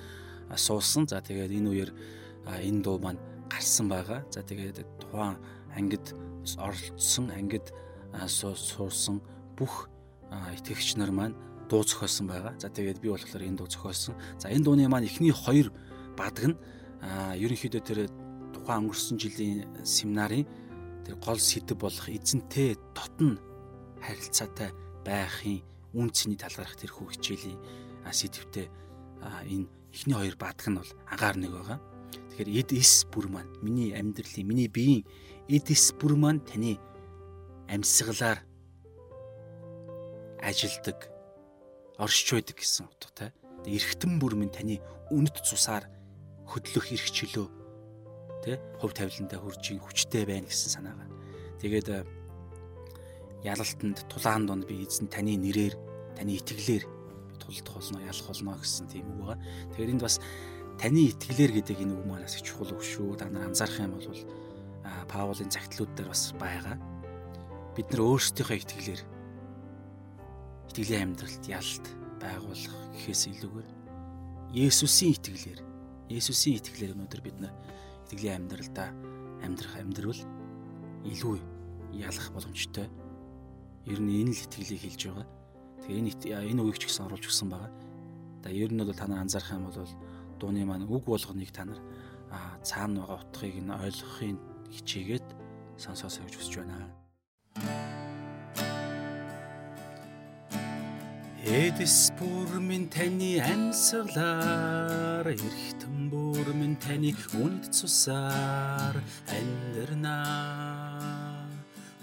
суусан. 0.56 1.06
За 1.06 1.20
тэгээд 1.22 1.52
энэ 1.52 1.70
үеэр 1.70 1.92
энэ 2.48 2.82
дуу 2.82 2.98
маань 2.98 3.20
гарсан 3.52 3.92
байгаа. 3.92 4.24
За 4.32 4.42
тэгээд 4.42 4.82
тухайн 5.04 5.38
ангид 5.76 6.16
оролцсон, 6.58 7.30
ангид 7.30 7.70
суусан 8.28 9.22
бүх 9.58 9.90
итгэгч 10.32 10.96
нар 10.98 11.12
маань 11.12 11.36
дуу 11.70 11.84
зохиосон 11.84 12.28
байгаа. 12.28 12.54
За 12.60 12.70
тэгээд 12.70 13.02
би 13.02 13.10
болохоор 13.10 13.44
энэ 13.44 13.58
дуу 13.58 13.68
зохиосон. 13.68 14.16
За 14.40 14.50
энэ 14.50 14.64
дууны 14.64 14.88
маань 14.88 15.06
эхний 15.06 15.32
хоёр 15.32 15.72
бадаг 16.18 16.54
нь 16.54 16.58
ерөнхийдөө 17.42 17.82
тэр 17.82 18.00
тухайн 18.54 18.88
өнгөрсөн 18.88 19.18
жилийн 19.20 19.68
семинарын 19.84 20.46
тэр 21.06 21.16
гол 21.22 21.40
сэдв 21.40 21.78
болох 21.78 22.10
эзэнтэй 22.10 22.78
дотн 22.96 23.38
харилцаатай 24.02 24.72
байхын 25.06 25.62
үн 25.94 26.10
цэний 26.10 26.38
талаарх 26.38 26.76
тэр 26.78 26.92
хүү 26.94 27.14
хичээлийн 27.14 27.60
сэдвтэй 28.10 28.70
энэ 29.22 29.70
эхний 29.94 30.18
хоёр 30.18 30.36
бадаг 30.38 30.66
нь 30.70 30.78
бол 30.80 30.92
агаар 31.10 31.38
нэг 31.38 31.52
байгаа. 31.54 31.80
Тэгэхээр 32.34 32.50
эд 32.62 32.70
эс 32.74 33.06
бүр 33.10 33.30
маань 33.30 33.52
миний 33.62 33.94
амьдралын 33.96 34.48
миний 34.48 34.68
биеийн 34.68 35.06
эд 35.48 35.70
эс 35.72 35.94
бүр 35.96 36.18
маань 36.18 36.42
таны 36.42 36.78
амьсгалаар 37.70 38.40
ажилдаг 40.42 41.10
оршиж 41.98 42.34
байдаг 42.34 42.58
гэсэн 42.60 42.86
утгатай. 42.86 43.30
Эргэтэн 43.66 44.20
бүр 44.22 44.38
минь 44.38 44.54
таны 44.54 44.78
үнэт 45.10 45.42
цусаар 45.42 45.90
хөдлөх 46.46 46.94
эрх 46.94 47.10
чөлөө 47.10 47.48
тэ 48.46 48.62
хувь 48.78 48.94
тавиландаа 48.94 49.42
хуржийн 49.42 49.82
хүчтэй 49.82 50.26
байна 50.30 50.46
гэсэн 50.46 50.70
санаагаа. 50.78 51.10
Тэгээд 51.58 51.88
э, 51.90 52.06
ялалтанд 53.42 54.06
тулаан 54.06 54.46
донд 54.46 54.70
би 54.70 54.86
эзэн 54.86 55.10
таны 55.10 55.34
нэрээр 55.34 55.74
таны 56.14 56.38
итгэлээр 56.38 56.86
тулдах 57.42 57.82
болно 57.82 58.06
ялах 58.06 58.28
болно 58.30 58.54
гэсэн 58.62 58.86
тийм 58.94 59.10
үг 59.18 59.18
байгаа. 59.26 59.42
Тэгэхээр 59.74 59.94
энд 59.98 60.04
бас 60.06 60.22
таны 60.78 61.02
итгэлээр 61.10 61.52
гэдэг 61.58 61.78
энэ 61.82 61.96
үг 61.98 62.06
манаас 62.06 62.38
их 62.38 62.46
чухал 62.46 62.70
үг 62.70 62.84
шүү. 62.86 63.18
Та 63.18 63.26
нар 63.34 63.50
анзаарах 63.50 63.82
юм 63.82 63.98
бол 63.98 64.14
Паулын 65.10 65.50
загтлууд 65.50 65.98
дээр 65.98 66.14
бас 66.14 66.34
байгаа. 66.38 66.78
Бид 67.76 67.92
нар 67.92 68.08
өөрсдийнхөө 68.08 68.56
итгэлээр 68.64 69.02
итгэлийн 70.72 71.12
амьдралд 71.12 71.44
ялалт 71.44 71.86
байгуулах 72.24 72.76
гэхээс 72.96 73.22
илүүгээр 73.36 73.70
Есүсийн 74.56 75.12
итгэлээр 75.20 75.60
Есүсийн 76.08 76.56
итгэлээр 76.64 76.96
өнөөдөр 76.96 77.20
бид 77.20 77.38
нар 77.44 77.52
итгэлийн 78.08 78.48
амьдралдаа 78.48 78.90
амьдрах 79.44 79.76
амьдрал 79.76 80.22
илүү 81.04 81.36
ялах 82.00 82.28
боломжтой. 82.32 82.88
Ер 83.92 84.00
нь 84.00 84.24
энэ 84.24 84.32
л 84.32 84.44
итгэлийг 84.48 84.80
хэлж 84.80 85.02
байгаа. 85.12 85.28
Тэгээ 85.84 86.00
энэ 86.00 86.56
энэ 86.56 86.62
үгийг 86.64 86.80
ч 86.80 86.84
гэсэн 86.88 87.12
оруулж 87.12 87.28
өгсөн 87.28 87.52
байгаа. 87.52 87.72
За 88.40 88.56
ер 88.56 88.72
нь 88.72 88.80
бол 88.80 88.96
та 88.96 89.04
нар 89.04 89.20
анзаарах 89.28 89.52
юм 89.52 89.68
бол 89.68 89.92
дууны 90.40 90.64
маань 90.64 90.88
үг 90.88 91.04
болгоныг 91.04 91.52
та 91.52 91.68
нар 91.68 91.84
цаана 92.64 93.04
байгаа 93.04 93.20
утгыг 93.20 93.60
нь 93.60 93.68
ойлгохын 93.68 94.40
хичээгээд 94.72 95.28
сонсоосоо 95.76 96.24
гэж 96.24 96.36
хүсэж 96.40 96.56
байна. 96.64 97.05
Эдэс 101.46 102.10
бүр 102.18 102.58
минь 102.58 102.90
таны 102.90 103.38
амьсгалаар 103.38 105.30
эргэтэн 105.30 106.10
бүр 106.10 106.48
минь 106.58 106.74
таны 106.82 107.14
үнэт 107.38 107.70
цусаар 107.70 108.98
амьдрнаа 109.30 110.26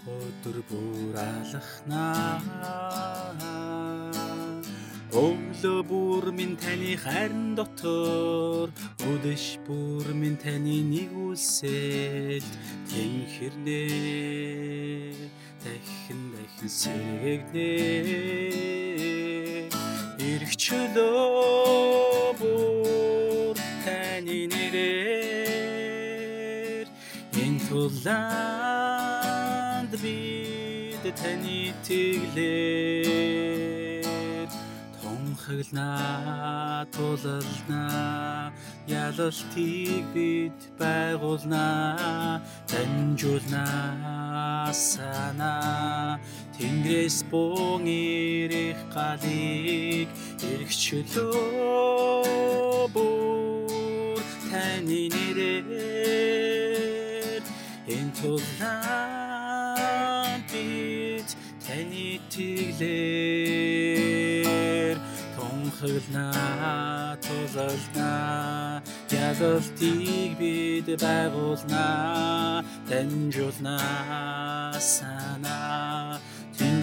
өдөр 0.07 0.63
бүр 0.71 1.15
алхнаа 1.19 2.39
Өглөө 5.11 5.79
бүр 5.91 6.31
минь 6.31 6.55
таны 6.55 6.95
харин 7.03 7.51
дотор 7.59 8.71
өдөш 9.11 9.59
бүр 9.67 10.07
минь 10.15 10.39
таны 10.39 10.79
нэг 10.87 11.11
үлсэл 11.11 12.47
тэнхэрнэ 12.87 13.83
дахин 15.59 16.31
дахин 16.31 16.71
сэргэгнэ 20.33 20.41
Иргчлөө 20.41 22.33
бүр 22.39 23.57
таны 23.85 24.39
нэрээр. 24.49 24.87
Энэ 27.43 27.59
тулаанд 27.69 29.13
бид 30.01 31.03
таны 31.21 31.59
тэглээр. 31.85 33.21
Тунхаглнаа 34.97 36.89
тулалнаа 36.95 38.49
ялалтыг 38.87 40.05
бид 40.13 40.59
байгуулнаа 40.79 42.41
дамжуулнаа 42.71 44.73
санаа 44.73 46.19
Тэнгэрээс 46.53 47.17
буун 47.31 47.85
ирэх 47.89 48.77
галыг 48.93 50.09
эргчлөө 50.51 51.33
бүр 52.93 54.21
таны 54.49 55.09
нэрээр. 55.13 55.83
Энэ 57.89 58.13
тулаан 58.21 59.59
бид 60.51 61.29
таны 61.65 62.21
тэглэр 62.29 63.73
тунхаглнаа 65.35 67.17
тулалнаа 67.25 68.77
ялалтыг 69.09 70.31
бид 70.37 70.87
байгуулнаа 71.01 72.61
дамжуулнаа 72.89 74.77
санаа 74.77 76.21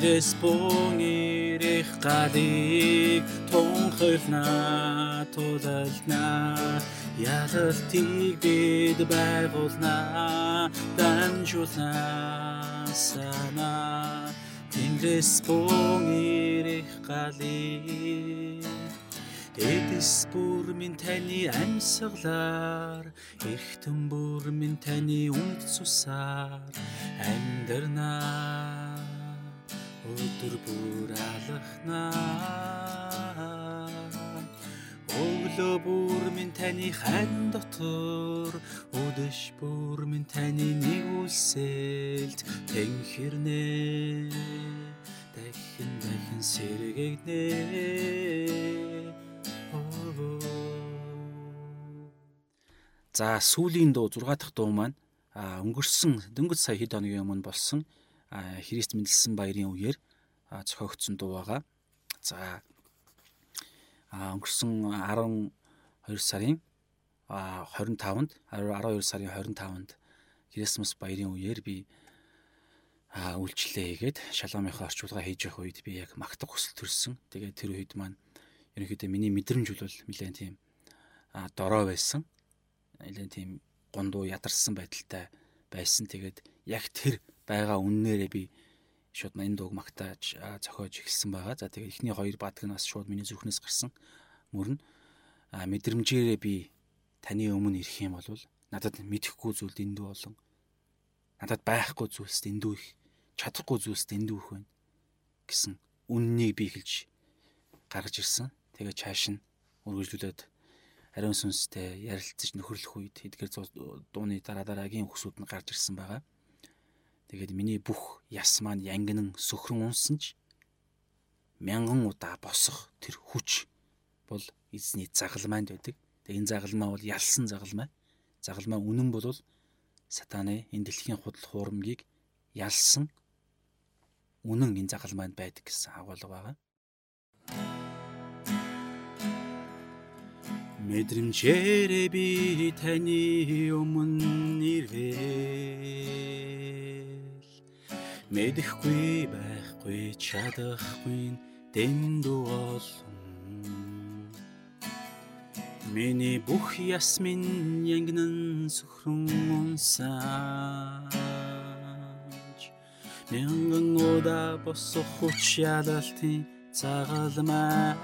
Тэндээс 0.00 0.32
бун 0.40 0.96
ирэх 0.96 2.00
галыг 2.00 3.20
тунхаглнаа 3.52 5.28
тулалнаа 5.28 6.80
ялалтыг 7.20 8.40
бид 8.40 8.96
байгуулнаа 8.96 10.72
дамжуулнаа 10.96 12.88
санаа 12.88 14.32
Тэндээс 14.72 15.44
бун 15.44 16.08
ирэх 16.08 16.88
галыг 17.04 18.64
Эдэс 19.60 20.24
бүр 20.32 20.72
минь 20.72 20.96
таны 20.96 21.52
амьсгалаар 21.52 23.12
эргэтэн 23.44 24.08
бүр 24.08 24.48
минь 24.48 24.80
таны 24.80 25.28
үнд 25.28 25.60
цусаар 25.60 26.72
амьдрнаа 27.20 28.89
өдөр 30.08 30.54
бүр 30.64 31.10
алхнаа 31.12 32.14
Өглөө 35.10 35.76
бүр 35.84 36.24
минь 36.32 36.54
таны 36.56 36.88
хан 36.94 37.50
дотор 37.52 38.54
өдөш 38.94 39.52
бүр 39.60 40.06
минь 40.06 40.24
таны 40.24 40.68
нэг 40.80 41.04
үлсэлд 41.20 42.40
тэнхэрнэ. 42.70 44.30
Дахин 45.34 45.90
дахин 46.00 46.40
сэргэгнэ 46.40 47.42
За 53.20 53.36
сүүлийн 53.36 53.92
дуу 53.92 54.08
6 54.08 54.24
дахь 54.24 54.54
дуу 54.56 54.72
маань 54.72 54.96
өнгөрсөн 55.36 56.32
дөнгөж 56.32 56.58
сая 56.62 56.80
хэд 56.80 56.96
хоногийн 56.96 57.20
өмнө 57.20 57.44
болсон 57.44 57.84
Христ 58.30 58.94
мэндэлсэн 58.94 59.34
баярын 59.34 59.74
үеэр 59.74 59.98
зохиогдсон 60.50 61.18
дуу 61.18 61.34
байгаа. 61.34 61.60
За 62.22 62.62
өнгөрсөн 64.14 64.70
12 64.86 65.50
сарын 66.18 66.58
25-нд 67.30 68.30
12 68.50 69.02
сарын 69.02 69.30
25-нд 69.30 69.90
Крисмас 70.50 70.94
баярын 70.98 71.30
үеэр 71.34 71.62
би 71.62 71.86
үйлчлээ 73.14 73.98
хийгээд 73.98 74.18
шалгамынхаа 74.34 74.90
орчуулга 74.90 75.22
хийж 75.22 75.46
явах 75.46 75.66
үед 75.66 75.82
би 75.86 75.98
яг 75.98 76.14
магтах 76.14 76.50
хүсэл 76.50 76.78
төрсөн. 76.78 77.14
Тэгээд 77.30 77.54
тэр 77.54 77.70
үед 77.74 77.94
маань 77.98 78.18
ерөнхийдөө 78.78 79.10
миний 79.10 79.30
мэдрэмж 79.34 79.74
бол 79.74 79.94
нэлээд 80.10 80.38
тийм 80.38 80.54
дорой 81.54 81.86
байсан. 81.86 82.26
Нэлээд 82.98 83.30
тийм 83.30 83.62
гондуу 83.90 84.26
ядарсан 84.26 84.74
байдалтай 84.74 85.30
байсан. 85.70 86.06
Тэгээд 86.06 86.42
яг 86.66 86.86
тэр 86.94 87.18
байгаа 87.48 87.78
үннээрээ 87.78 88.30
би 88.30 88.42
шууд 89.12 89.34
энэ 89.34 89.58
дууг 89.58 89.72
магтааж 89.74 90.38
зохиож 90.64 90.94
эхэлсэн 91.02 91.30
байгаа. 91.34 91.54
За 91.58 91.68
тэгээ 91.68 91.90
эхний 91.90 92.14
хоёр 92.14 92.36
бадаг 92.38 92.64
нь 92.64 92.74
бас 92.74 92.84
шууд 92.86 93.08
миний 93.10 93.26
зүрхнээс 93.26 93.60
гарсан 93.60 93.90
мөрн 94.52 94.78
а 95.50 95.66
мэдрэмжээрээ 95.66 96.38
би 96.38 96.70
таны 97.20 97.50
өмнө 97.50 97.82
ирэх 97.82 98.06
юм 98.06 98.14
бол 98.16 98.42
надад 98.70 99.02
мэдэхгүй 99.02 99.52
зүйл 99.58 99.74
дэндүү 99.74 100.06
болон 100.06 100.34
надад 101.42 101.60
байхгүй 101.66 102.06
зүйлс 102.06 102.38
дэндүү 102.46 102.72
их 102.78 102.84
чадахгүй 103.34 103.78
зүйлс 103.82 104.04
дэндүү 104.06 104.38
их 104.38 104.48
байна 104.54 104.68
гэсэн 105.50 105.74
үннийг 106.06 106.54
би 106.54 106.70
эхэлж 106.70 107.10
гаргаж 107.90 108.16
ирсэн. 108.22 108.48
Тэгээ 108.78 108.94
чааш 108.94 109.22
нь 109.34 109.42
үргэлжлүүлээд 109.86 110.40
ариун 111.18 111.34
сүнстэй 111.34 112.06
ярилцаж 112.06 112.54
нөхөрлөх 112.54 112.94
үед 112.94 113.16
эдгээр 113.26 113.50
дууны 114.14 114.38
дараа 114.38 114.62
дараагийн 114.62 115.10
хөсүүд 115.10 115.42
нь 115.42 115.50
гарч 115.50 115.74
ирсэн 115.74 115.98
байгаа. 115.98 116.22
Тэгээд 117.30 117.54
миний 117.54 117.78
бүх 117.78 118.26
яс 118.26 118.58
маань 118.58 118.82
янгинан 118.82 119.38
сөхрөн 119.38 119.86
унсан 119.86 120.18
ч 120.18 120.34
мянган 121.62 122.02
удаа 122.02 122.34
босох 122.42 122.90
тэр 122.98 123.14
хүч 123.22 123.70
бол 124.26 124.42
эзний 124.74 125.06
загалмайнд 125.06 125.70
байдаг. 125.70 125.94
Тэгээд 126.26 126.42
энэ 126.42 126.50
загалмаа 126.50 126.90
бол 126.90 127.04
ялсан 127.06 127.46
загалмай. 127.46 127.86
Загалмаа 128.42 128.82
үнэн 128.82 129.14
бол 129.14 129.30
сатаны 130.10 130.66
энэ 130.74 130.90
дэлхийн 130.90 131.22
худал 131.22 131.46
хуурмгийг 131.46 132.02
ялсан 132.50 133.06
үнэн 134.42 134.74
энэ 134.74 134.90
загалмайнд 134.90 135.38
байдаг 135.38 135.62
гэсэн 135.62 135.94
агуулга 135.94 136.26
байгаа. 136.26 136.56
Мэдрэмжээрээ 140.82 142.08
би 142.10 142.74
таны 142.74 143.70
өмнө 143.70 144.66
ирвээ 144.82 146.49
Мэдэхгүй 148.30 149.26
байхгүй 149.26 150.14
чадахгүй 150.14 151.34
дэндүү 151.74 152.42
олон. 152.46 153.10
Миний 155.90 156.38
бүх 156.38 156.78
ясмин 156.78 157.42
янгнан 157.82 158.70
сүхрэн 158.70 159.26
унсааж 159.58 161.10
Мянган 163.34 163.98
удаа 163.98 164.62
босох 164.62 165.10
хүч 165.18 165.66
ядалтын 165.66 166.46
цагаалмаа. 166.70 167.98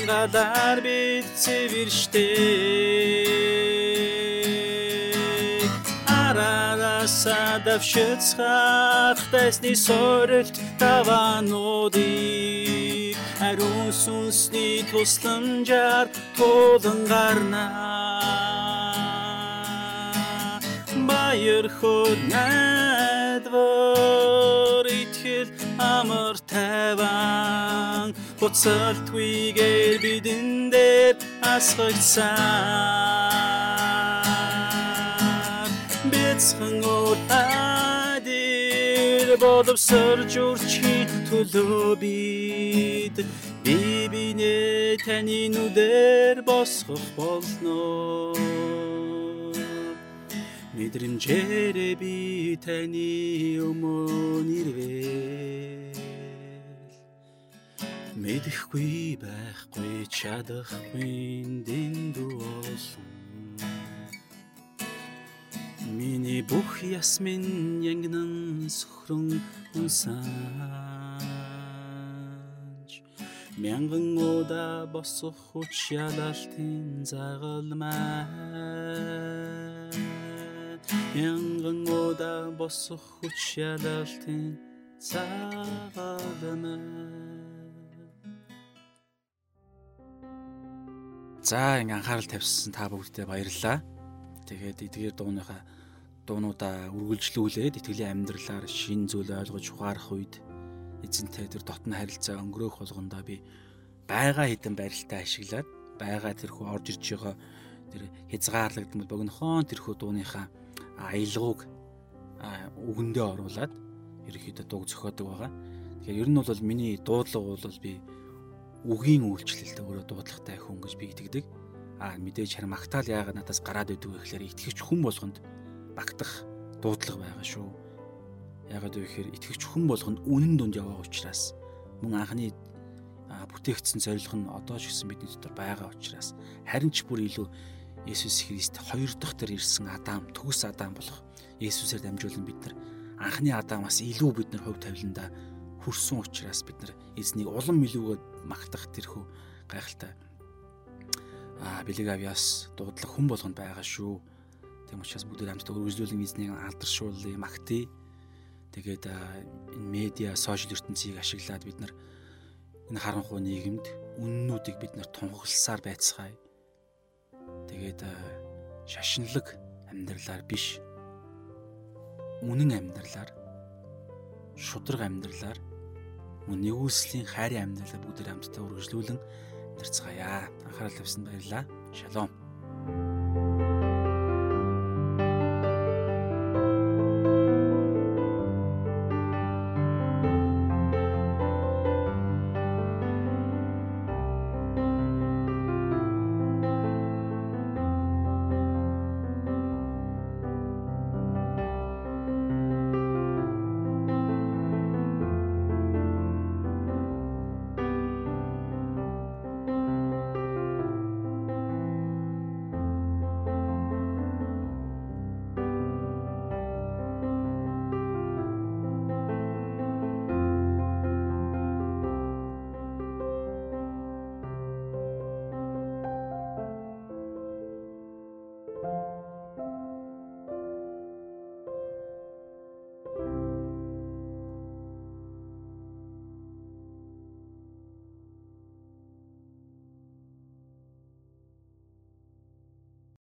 галаар 0.06 0.78
бид 0.86 1.26
цэвэрштэй 1.42 3.77
Араасаа 6.38 7.58
давшицхах 7.64 9.18
тайсны 9.32 9.74
сорилт 9.74 10.54
тавануудыг 10.78 11.98
Ариун 13.40 13.92
сүнсний 13.92 14.84
тусламжаар 14.90 16.08
тулан 16.36 17.04
гарнаа 17.10 18.38
Баяр 21.08 21.66
хөөр 21.76 22.18
найдвар 22.32 23.56
итгэл 24.86 25.50
амар 25.78 26.36
тайван. 26.50 28.14
Буцалтгүйгээр 28.40 29.98
бидэн 30.04 30.70
дээр 30.70 31.16
асгагцсан 31.54 33.77
Бяцхан 36.38 36.78
уртадир 36.86 38.30
боловсрж 39.42 40.32
үрчи 40.38 41.02
төлөө 41.26 41.98
бид. 41.98 43.16
Би 43.66 44.06
бинэ 44.06 45.02
таны 45.02 45.50
нүдээр 45.50 46.46
босгох 46.46 47.02
болно. 47.18 48.38
Мэдрэмжээрээ 50.78 51.94
би 51.98 52.54
таны 52.62 53.58
өмнө 53.58 54.54
ирвэл. 54.62 55.98
Мэдэхгүй 58.14 59.18
байхгүй 59.26 60.06
чадахгүй 60.06 61.18
дэндүү 61.66 62.30
олон 62.46 63.17
Миний 65.98 66.46
бүх 66.46 66.78
ясмин 66.86 67.82
янгнан 67.82 68.70
сүхрэн 68.70 69.42
унсааж 69.74 70.22
мянган 73.58 74.14
удаа 74.14 74.86
босох 74.86 75.34
хүч 75.50 75.98
ялалтын 75.98 77.02
загалмаа 77.02 78.30
мянган 81.18 81.82
удаа 81.82 82.54
босох 82.54 83.02
хүч 83.18 83.58
ялалтын 83.58 84.54
загалмаа 85.02 86.38
За 91.42 91.82
ин 91.82 91.90
анхаарал 91.90 92.28
тавьсан 92.28 92.70
та 92.70 92.86
бүгдээ 92.86 93.26
баярлалаа. 93.26 93.82
Тэгээд 94.46 94.84
эдгээр 94.86 95.14
дууныхаа 95.16 95.77
дуунуудаа 96.28 96.92
үргэлжлүүлээд 96.92 97.80
итгэлийн 97.80 98.28
амьдралаар 98.28 98.68
шин 98.68 99.08
зүйл 99.08 99.32
ойлгож 99.32 99.66
ухаарах 99.72 100.12
үед 100.12 100.34
эзэнтэй 101.00 101.48
тэр 101.48 101.64
дотн 101.64 101.96
харилцаа 101.96 102.36
өнгөрөөх 102.44 102.84
болгондоо 102.84 103.22
би 103.24 103.40
байгаа 104.04 104.46
хэдэн 104.52 104.76
барилтаа 104.76 105.24
ашиглаад 105.24 105.68
байгаа 105.96 106.32
тэрхүү 106.36 106.66
орж 106.68 106.86
ирж 106.92 107.04
байгаа 107.16 107.34
тэр 107.88 108.02
хязгаарлагдмал 108.28 109.08
богинохон 109.08 109.64
тэрхүү 109.64 109.94
дууныхаа 109.96 110.46
аялгауг 111.08 111.60
үгэндээ 112.76 113.24
оруулаад 113.24 113.72
ерөөхдөө 114.28 114.66
дууг 114.68 114.84
зохиодог 114.86 115.26
байгаа. 115.26 115.50
Тэгэхээр 116.04 116.22
ер 116.22 116.28
нь 116.28 116.38
бол 116.38 116.62
миний 116.62 116.94
дуудлага 117.00 117.56
бол 117.56 117.80
би 117.82 117.92
үгийн 118.86 119.24
үйлчлэлтэй 119.26 119.82
өөрөө 119.82 120.06
дуудлагатай 120.06 120.56
хүн 120.60 120.78
гэж 120.78 120.92
би 121.00 121.04
итгэдэг. 121.10 121.44
Аа 121.98 122.14
мэдээж 122.20 122.60
харин 122.60 122.70
магтаал 122.70 123.08
яагаад 123.08 123.42
надаас 123.42 123.58
гараад 123.58 123.90
идэв 123.90 124.14
гэхээр 124.14 124.46
итгэвч 124.54 124.78
хүн 124.86 125.02
болгонд 125.02 125.42
багтах 125.98 126.46
дуудлага 126.78 127.26
байгаа 127.26 127.42
шүү. 127.42 127.66
Яагаад 128.70 128.94
вэ 128.94 129.02
гэхээр 129.02 129.34
итгэвч 129.34 129.62
хүн 129.66 129.90
болгонд 129.90 130.22
үнэн 130.22 130.54
дунд 130.54 130.78
яваа 130.78 131.02
учраас 131.02 131.58
мөн 131.98 132.22
анхны 132.22 132.54
бүтээгдсэн 133.28 133.98
зорилго 133.98 134.36
нь 134.38 134.46
одоо 134.46 134.78
ч 134.78 134.94
гэсэн 134.94 135.10
бидний 135.10 135.26
дотор 135.26 135.52
байгаа 135.58 135.90
учраас 135.90 136.38
харин 136.62 136.94
ч 136.94 137.02
бүр 137.02 137.26
илүү 137.26 137.46
Есүс 138.06 138.46
Христ 138.46 138.78
хоёр 138.78 139.10
дахь 139.20 139.36
тэр 139.36 139.58
ирсэн 139.58 139.90
Адам, 139.90 140.24
төгс 140.32 140.64
Адам 140.64 140.94
болох 140.94 141.20
Есүсээр 141.60 142.06
дамжуулан 142.06 142.46
бид 142.46 142.56
нар 142.62 142.74
анхны 143.18 143.52
Адамаас 143.52 144.00
илүү 144.00 144.30
бид 144.32 144.48
нар 144.54 144.64
хувь 144.64 144.80
тавиланда 144.80 145.28
хүрсэн 145.82 146.22
учраас 146.22 146.62
бид 146.64 146.78
нар 146.80 146.92
эзнийг 147.18 147.50
улам 147.50 147.84
илүүгээ 147.84 148.48
магтах 148.48 148.88
тэрхүү 148.94 149.24
гайхалтай 149.68 150.12
а 151.60 151.82
бэлэг 151.84 152.08
авьяас 152.08 152.70
дуудлага 152.78 153.12
хүн 153.12 153.26
болгонд 153.26 153.56
байгаа 153.58 153.82
шүү. 153.82 154.22
Тэм 154.88 155.04
учраас 155.04 155.28
бүгд 155.28 155.44
хамтдаа 155.44 155.76
өргөжлүүлэн 155.76 156.24
эзнийг 156.24 156.56
алдаршуулъя, 156.56 157.36
магтъя. 157.36 157.88
Тэгээд 158.72 159.04
энэ 159.08 159.88
медиа, 159.88 160.36
сошиал 160.36 160.76
ертөнцийг 160.76 161.20
ашиглаад 161.20 161.64
бид 161.64 161.78
нар 161.80 161.92
энэ 162.88 163.00
харанхуй 163.00 163.40
нийгэмд 163.44 163.84
үннүүдийг 164.16 164.80
бид 164.80 164.96
нар 164.96 165.08
тунхагласаар 165.12 165.80
байцгаая. 165.84 166.32
Тэгээд 167.68 168.00
шашинлаг 168.88 169.60
амьдралаар 169.92 170.42
биш 170.48 170.80
үнэн 172.40 172.72
амьдралаар 172.80 173.30
шудраг 174.56 175.04
амьдралаар 175.04 175.58
мөн 176.48 176.64
нэгүслийн 176.64 177.28
хайрын 177.28 177.76
амьдралаа 177.76 178.00
бүгд 178.00 178.24
хамтдаа 178.24 178.62
үргэлжлүүлэн 178.64 179.20
амьдарцгаая. 179.76 180.48
Анхаарал 180.66 180.96
тавьсанд 180.96 181.28
баярлалаа. 181.28 181.64
Шалом. 181.92 182.30